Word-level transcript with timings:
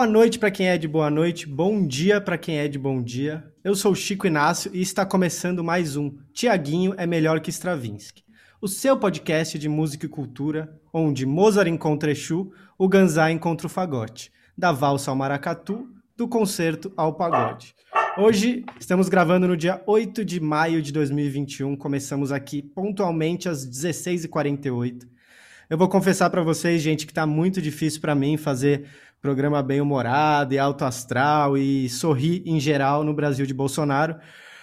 Boa 0.00 0.08
noite 0.08 0.38
para 0.38 0.50
quem 0.50 0.66
é 0.66 0.78
de 0.78 0.88
boa 0.88 1.10
noite, 1.10 1.46
bom 1.46 1.86
dia 1.86 2.22
para 2.22 2.38
quem 2.38 2.56
é 2.56 2.66
de 2.66 2.78
bom 2.78 3.02
dia. 3.02 3.44
Eu 3.62 3.74
sou 3.74 3.94
Chico 3.94 4.26
Inácio 4.26 4.70
e 4.72 4.80
está 4.80 5.04
começando 5.04 5.62
mais 5.62 5.94
um 5.94 6.16
Tiaguinho 6.32 6.94
é 6.96 7.06
melhor 7.06 7.38
que 7.38 7.50
Stravinsky, 7.50 8.24
o 8.62 8.66
seu 8.66 8.96
podcast 8.96 9.58
de 9.58 9.68
música 9.68 10.06
e 10.06 10.08
cultura, 10.08 10.74
onde 10.90 11.26
Mozart 11.26 11.68
encontra 11.68 12.12
Exu, 12.12 12.50
o 12.78 12.88
Ganzá 12.88 13.30
encontra 13.30 13.66
o 13.66 13.70
fagote, 13.70 14.32
da 14.56 14.72
valsa 14.72 15.10
ao 15.10 15.16
maracatu, 15.18 15.86
do 16.16 16.26
concerto 16.26 16.90
ao 16.96 17.12
pagode. 17.12 17.74
Hoje 18.16 18.64
estamos 18.80 19.06
gravando 19.10 19.48
no 19.48 19.56
dia 19.56 19.82
8 19.86 20.24
de 20.24 20.40
maio 20.40 20.80
de 20.80 20.94
2021, 20.94 21.76
começamos 21.76 22.32
aqui 22.32 22.62
pontualmente 22.62 23.50
às 23.50 23.68
16h48. 23.68 25.10
Eu 25.70 25.78
vou 25.78 25.88
confessar 25.88 26.28
para 26.30 26.42
vocês, 26.42 26.82
gente, 26.82 27.06
que 27.06 27.12
está 27.12 27.24
muito 27.24 27.62
difícil 27.62 28.00
para 28.00 28.12
mim 28.12 28.36
fazer 28.36 28.86
programa 29.20 29.62
bem 29.62 29.80
humorado 29.80 30.54
e 30.54 30.58
alto 30.58 30.84
astral 30.84 31.56
e 31.56 31.88
sorrir 31.88 32.42
em 32.46 32.58
geral 32.58 33.04
no 33.04 33.14
Brasil 33.14 33.44
de 33.44 33.54
Bolsonaro. 33.54 34.16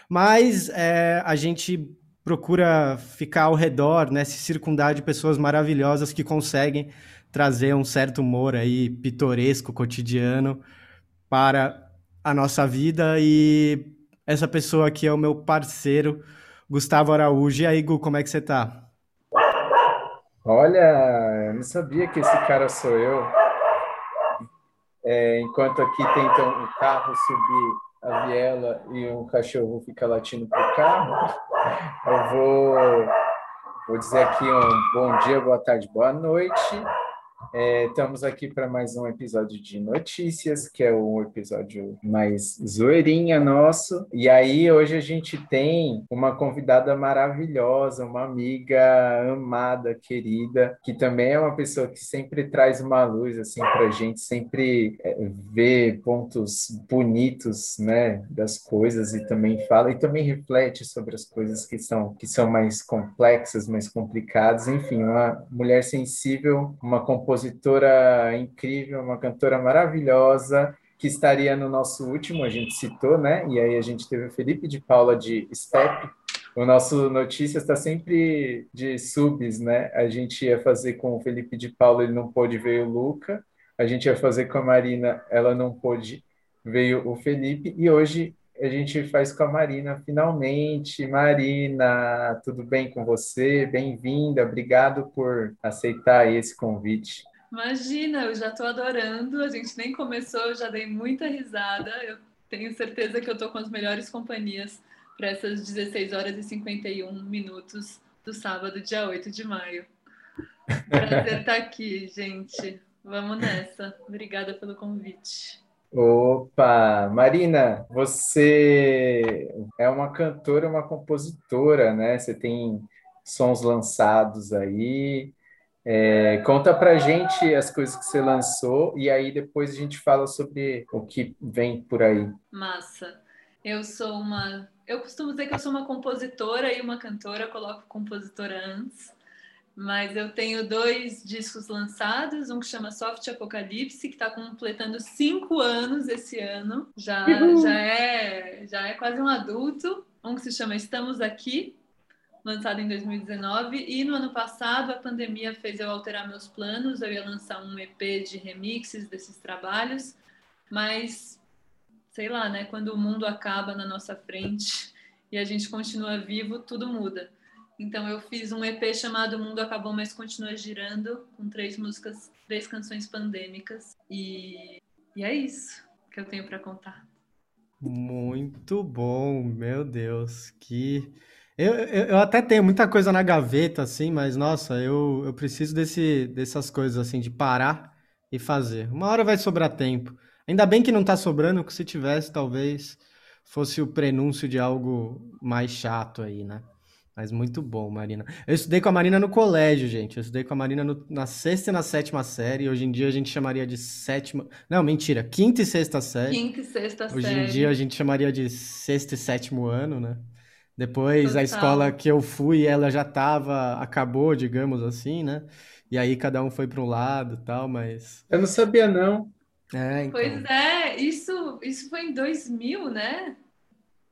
Mas 0.09 0.69
é, 0.69 1.21
a 1.25 1.35
gente 1.35 1.95
procura 2.23 2.97
ficar 2.97 3.43
ao 3.43 3.55
redor, 3.55 4.11
né, 4.11 4.25
se 4.25 4.37
circundar 4.37 4.93
de 4.93 5.01
pessoas 5.01 5.37
maravilhosas 5.37 6.11
que 6.11 6.23
conseguem 6.23 6.89
trazer 7.31 7.73
um 7.73 7.83
certo 7.83 8.19
humor 8.19 8.55
aí 8.55 8.89
pitoresco, 8.89 9.71
cotidiano 9.71 10.61
para 11.29 11.89
a 12.23 12.33
nossa 12.33 12.65
vida 12.67 13.15
e 13.19 13.93
essa 14.25 14.47
pessoa 14.47 14.87
aqui 14.87 15.07
é 15.07 15.13
o 15.13 15.17
meu 15.17 15.35
parceiro, 15.35 16.21
Gustavo 16.69 17.13
Araújo. 17.13 17.63
E 17.63 17.65
aí, 17.65 17.81
Gu, 17.81 17.99
como 17.99 18.17
é 18.17 18.23
que 18.23 18.29
você 18.29 18.41
tá? 18.41 18.83
Olha, 20.43 21.47
eu 21.47 21.53
não 21.53 21.63
sabia 21.63 22.07
que 22.07 22.19
esse 22.19 22.37
cara 22.45 22.67
sou 22.67 22.91
eu. 22.91 23.46
É, 25.05 25.39
enquanto 25.39 25.81
aqui 25.81 26.03
tentam 26.13 26.63
o 26.63 26.67
carro 26.79 27.13
subir 27.15 27.73
a 28.03 28.25
viela 28.25 28.81
e 28.91 29.07
um 29.09 29.25
cachorro 29.27 29.81
fica 29.85 30.05
latindo 30.07 30.47
pro 30.47 30.75
carro, 30.75 31.33
eu 32.05 32.29
vou, 32.29 32.75
vou 33.87 33.97
dizer 33.97 34.23
aqui 34.23 34.45
um 34.45 34.91
bom 34.93 35.17
dia, 35.19 35.39
boa 35.41 35.59
tarde, 35.59 35.89
boa 35.93 36.13
noite. 36.13 36.83
É, 37.53 37.85
estamos 37.85 38.23
aqui 38.23 38.47
para 38.47 38.67
mais 38.67 38.97
um 38.97 39.07
episódio 39.07 39.61
de 39.61 39.79
notícias, 39.79 40.67
que 40.67 40.83
é 40.83 40.91
o 40.91 41.21
episódio 41.21 41.97
mais 42.03 42.59
zoeirinha 42.65 43.39
nosso. 43.39 44.05
E 44.11 44.27
aí, 44.27 44.71
hoje 44.71 44.97
a 44.97 44.99
gente 44.99 45.37
tem 45.47 46.03
uma 46.09 46.35
convidada 46.35 46.95
maravilhosa, 46.95 48.05
uma 48.05 48.23
amiga 48.23 49.31
amada, 49.31 49.95
querida, 49.95 50.77
que 50.83 50.93
também 50.93 51.33
é 51.33 51.39
uma 51.39 51.55
pessoa 51.55 51.87
que 51.87 51.99
sempre 51.99 52.49
traz 52.49 52.81
uma 52.81 53.05
luz 53.05 53.37
assim 53.37 53.61
para 53.61 53.87
a 53.87 53.91
gente, 53.91 54.19
sempre 54.19 54.97
é, 55.03 55.15
vê 55.53 55.99
pontos 56.03 56.69
bonitos, 56.89 57.77
né, 57.79 58.25
das 58.29 58.57
coisas 58.57 59.13
e 59.13 59.25
também 59.27 59.65
fala 59.67 59.91
e 59.91 59.99
também 59.99 60.23
reflete 60.23 60.83
sobre 60.83 61.15
as 61.15 61.23
coisas 61.23 61.65
que 61.65 61.77
são 61.77 62.13
que 62.15 62.27
são 62.27 62.49
mais 62.49 62.81
complexas, 62.81 63.67
mais 63.67 63.87
complicadas. 63.87 64.67
Enfim, 64.67 65.03
uma 65.03 65.45
mulher 65.49 65.83
sensível, 65.83 66.75
uma 66.81 67.05
compositora 67.05 67.26
compositora 67.27 68.37
incrível, 68.37 69.01
uma 69.01 69.17
cantora 69.17 69.61
maravilhosa, 69.61 70.73
que 70.97 71.07
estaria 71.07 71.57
no 71.57 71.67
nosso 71.67 72.09
último, 72.09 72.45
a 72.45 72.49
gente 72.49 72.73
citou, 72.73 73.17
né? 73.17 73.45
E 73.49 73.59
aí 73.59 73.77
a 73.77 73.81
gente 73.81 74.07
teve 74.07 74.27
o 74.27 74.31
Felipe 74.31 74.65
de 74.65 74.79
Paula 74.79 75.13
de 75.13 75.45
Step. 75.53 76.09
O 76.55 76.65
nosso 76.65 77.09
Notícias 77.09 77.63
está 77.63 77.75
sempre 77.75 78.67
de 78.73 78.97
subs, 78.97 79.59
né? 79.59 79.91
A 79.93 80.07
gente 80.07 80.45
ia 80.45 80.59
fazer 80.61 80.93
com 80.93 81.17
o 81.17 81.19
Felipe 81.19 81.57
de 81.57 81.67
Paula, 81.67 82.03
ele 82.03 82.13
não 82.13 82.31
pôde, 82.31 82.57
veio 82.57 82.87
o 82.87 82.89
Luca. 82.89 83.43
A 83.77 83.85
gente 83.85 84.05
ia 84.05 84.15
fazer 84.15 84.45
com 84.45 84.57
a 84.59 84.63
Marina, 84.63 85.21
ela 85.29 85.53
não 85.53 85.73
pôde, 85.73 86.23
veio 86.63 87.07
o 87.07 87.17
Felipe. 87.17 87.75
E 87.77 87.89
hoje 87.89 88.36
a 88.59 88.67
gente 88.67 89.03
faz 89.07 89.31
com 89.31 89.43
a 89.43 89.51
Marina, 89.51 90.01
finalmente. 90.05 91.05
Marina, 91.05 92.41
tudo 92.43 92.63
bem 92.63 92.89
com 92.89 93.05
você? 93.05 93.65
Bem-vinda, 93.65 94.43
obrigado 94.43 95.11
por 95.13 95.55
aceitar 95.61 96.31
esse 96.31 96.55
convite. 96.55 97.23
Imagina, 97.51 98.25
eu 98.25 98.35
já 98.35 98.49
estou 98.49 98.65
adorando. 98.65 99.43
A 99.43 99.49
gente 99.49 99.77
nem 99.77 99.93
começou, 99.93 100.41
eu 100.41 100.55
já 100.55 100.69
dei 100.69 100.87
muita 100.87 101.27
risada. 101.27 101.91
Eu 102.03 102.17
tenho 102.49 102.73
certeza 102.73 103.21
que 103.21 103.29
eu 103.29 103.33
estou 103.33 103.49
com 103.49 103.59
as 103.59 103.69
melhores 103.69 104.09
companhias 104.09 104.81
para 105.17 105.27
essas 105.27 105.63
16 105.63 106.13
horas 106.13 106.37
e 106.37 106.43
51 106.43 107.11
minutos 107.23 107.99
do 108.23 108.33
sábado, 108.33 108.81
dia 108.81 109.07
8 109.07 109.31
de 109.31 109.45
maio. 109.45 109.85
Prazer 110.89 111.39
estar 111.39 111.55
aqui, 111.57 112.07
gente. 112.07 112.81
Vamos 113.03 113.37
nessa. 113.37 113.95
Obrigada 114.07 114.53
pelo 114.53 114.75
convite. 114.75 115.66
Opa, 115.91 117.09
Marina, 117.13 117.85
você 117.89 119.49
é 119.79 119.87
uma 119.89 120.11
cantora, 120.11 120.67
uma 120.67 120.87
compositora, 120.87 121.93
né? 121.93 122.19
Você 122.19 122.33
tem 122.33 122.81
sons 123.23 123.61
lançados 123.61 124.51
aí. 124.51 125.33
É, 125.85 126.37
conta 126.45 126.73
pra 126.73 126.97
gente 126.97 127.55
as 127.55 127.71
coisas 127.71 127.95
que 127.95 128.03
você 128.03 128.19
lançou 128.19 128.97
e 128.97 129.09
aí 129.09 129.31
depois 129.31 129.71
a 129.71 129.75
gente 129.75 129.97
fala 129.97 130.27
sobre 130.27 130.85
o 130.91 131.05
que 131.05 131.35
vem 131.41 131.81
por 131.81 132.03
aí. 132.03 132.29
Massa. 132.51 133.21
Eu 133.63 133.83
sou 133.83 134.13
uma. 134.13 134.69
Eu 134.85 135.01
costumo 135.01 135.31
dizer 135.31 135.47
que 135.47 135.55
eu 135.55 135.59
sou 135.59 135.71
uma 135.71 135.85
compositora 135.85 136.71
e 136.73 136.81
uma 136.81 136.97
cantora, 136.97 137.47
coloco 137.47 137.83
compositora 137.87 138.65
antes 138.65 139.16
mas 139.77 140.17
eu 140.17 140.31
tenho 140.31 140.67
dois 140.67 141.23
discos 141.23 141.67
lançados, 141.67 142.49
um 142.49 142.59
que 142.59 142.65
chama 142.65 142.91
Soft 142.91 143.27
Apocalipse, 143.27 144.09
que 144.09 144.15
está 144.15 144.27
completando 144.27 144.99
cinco 144.99 145.59
anos 145.59 146.07
esse 146.07 146.39
ano, 146.39 146.89
já, 146.97 147.27
já, 147.61 147.73
é, 147.75 148.65
já 148.65 148.87
é 148.87 148.93
quase 148.93 149.21
um 149.21 149.27
adulto, 149.27 150.03
um 150.23 150.33
que 150.33 150.41
se 150.41 150.51
chama 150.51 150.75
Estamos 150.75 151.21
Aqui, 151.21 151.75
lançado 152.43 152.81
em 152.81 152.87
2019, 152.87 153.85
e 153.87 154.03
no 154.03 154.15
ano 154.15 154.31
passado 154.31 154.93
a 154.93 154.95
pandemia 154.95 155.53
fez 155.53 155.79
eu 155.79 155.91
alterar 155.91 156.27
meus 156.27 156.47
planos, 156.47 157.03
eu 157.03 157.13
ia 157.13 157.23
lançar 157.23 157.63
um 157.63 157.77
EP 157.77 157.99
de 158.27 158.39
remixes 158.39 159.07
desses 159.07 159.37
trabalhos, 159.37 160.15
mas 160.71 161.39
sei 162.09 162.29
lá, 162.29 162.49
né, 162.49 162.63
quando 162.65 162.87
o 162.87 162.97
mundo 162.97 163.27
acaba 163.27 163.75
na 163.75 163.85
nossa 163.85 164.15
frente 164.15 164.91
e 165.31 165.37
a 165.37 165.43
gente 165.43 165.69
continua 165.69 166.17
vivo, 166.17 166.57
tudo 166.57 166.87
muda. 166.87 167.29
Então 167.79 168.07
eu 168.07 168.19
fiz 168.19 168.51
um 168.51 168.65
EP 168.65 168.93
chamado 168.93 169.37
Mundo 169.37 169.59
Acabou, 169.59 169.93
mas 169.93 170.11
continua 170.11 170.55
girando, 170.57 171.27
com 171.37 171.47
três 171.47 171.77
músicas, 171.77 172.31
três 172.47 172.65
canções 172.65 173.07
pandêmicas. 173.07 173.95
E, 174.09 174.81
e 175.15 175.23
é 175.23 175.33
isso 175.33 175.83
que 176.11 176.19
eu 176.19 176.25
tenho 176.25 176.47
para 176.47 176.57
contar. 176.57 177.05
Muito 177.79 178.83
bom, 178.83 179.43
meu 179.43 179.85
Deus, 179.85 180.49
que 180.59 181.13
eu, 181.55 181.73
eu, 181.73 182.05
eu, 182.05 182.17
até 182.17 182.41
tenho 182.41 182.63
muita 182.63 182.87
coisa 182.87 183.11
na 183.11 183.21
gaveta, 183.21 183.83
assim, 183.83 184.11
mas 184.11 184.35
nossa, 184.35 184.75
eu, 184.75 185.23
eu 185.25 185.33
preciso 185.33 185.75
desse, 185.75 186.27
dessas 186.27 186.71
coisas, 186.71 186.97
assim, 186.97 187.19
de 187.19 187.29
parar 187.29 187.95
e 188.31 188.39
fazer. 188.39 188.91
Uma 188.91 189.07
hora 189.07 189.23
vai 189.23 189.37
sobrar 189.37 189.75
tempo. 189.75 190.15
Ainda 190.47 190.65
bem 190.65 190.81
que 190.81 190.91
não 190.91 191.03
tá 191.03 191.15
sobrando, 191.15 191.63
que 191.63 191.73
se 191.73 191.85
tivesse, 191.85 192.31
talvez 192.31 192.97
fosse 193.43 193.81
o 193.81 193.87
prenúncio 193.87 194.47
de 194.47 194.59
algo 194.59 195.35
mais 195.41 195.71
chato 195.71 196.21
aí, 196.21 196.43
né? 196.43 196.63
Mas 197.17 197.31
muito 197.31 197.63
bom, 197.63 197.89
Marina. 197.89 198.23
Eu 198.45 198.53
estudei 198.53 198.79
com 198.79 198.89
a 198.89 198.91
Marina 198.91 199.19
no 199.19 199.27
colégio, 199.27 199.87
gente. 199.87 200.17
Eu 200.17 200.21
estudei 200.21 200.43
com 200.43 200.53
a 200.53 200.55
Marina 200.55 200.83
no, 200.83 201.03
na 201.09 201.25
sexta 201.25 201.71
e 201.71 201.73
na 201.73 201.81
sétima 201.81 202.23
série. 202.23 202.69
Hoje 202.69 202.85
em 202.85 202.91
dia 202.91 203.07
a 203.07 203.11
gente 203.11 203.27
chamaria 203.27 203.65
de 203.65 203.75
sétima. 203.75 204.47
Não, 204.69 204.83
mentira. 204.83 205.23
Quinta 205.23 205.63
e 205.63 205.65
sexta 205.65 205.99
série. 205.99 206.35
Quinta 206.35 206.59
e 206.59 206.63
sexta 206.63 207.05
Hoje 207.05 207.23
série. 207.23 207.39
Hoje 207.39 207.49
em 207.49 207.51
dia 207.51 207.69
a 207.69 207.73
gente 207.73 207.95
chamaria 207.95 208.31
de 208.31 208.47
sexto 208.51 209.13
e 209.13 209.17
sétimo 209.17 209.65
ano, 209.65 209.99
né? 209.99 210.15
Depois 210.77 211.29
Total. 211.29 211.39
a 211.39 211.43
escola 211.43 211.91
que 211.91 212.07
eu 212.07 212.21
fui, 212.21 212.67
ela 212.67 212.91
já 212.91 213.03
tava, 213.03 213.81
acabou, 213.81 214.35
digamos 214.35 214.83
assim, 214.83 215.23
né? 215.23 215.41
E 215.89 215.97
aí 215.97 216.15
cada 216.15 216.43
um 216.43 216.51
foi 216.51 216.67
para 216.67 216.81
um 216.81 216.85
lado 216.85 217.37
tal, 217.37 217.67
mas. 217.67 218.27
Eu 218.29 218.37
não 218.37 218.45
sabia, 218.45 218.87
não. 218.87 219.33
É, 219.73 220.03
então. 220.03 220.11
Pois 220.11 220.45
é, 220.45 220.97
isso, 220.97 221.59
isso 221.63 221.89
foi 221.89 222.09
em 222.09 222.13
2000, 222.13 222.91
né? 222.91 223.35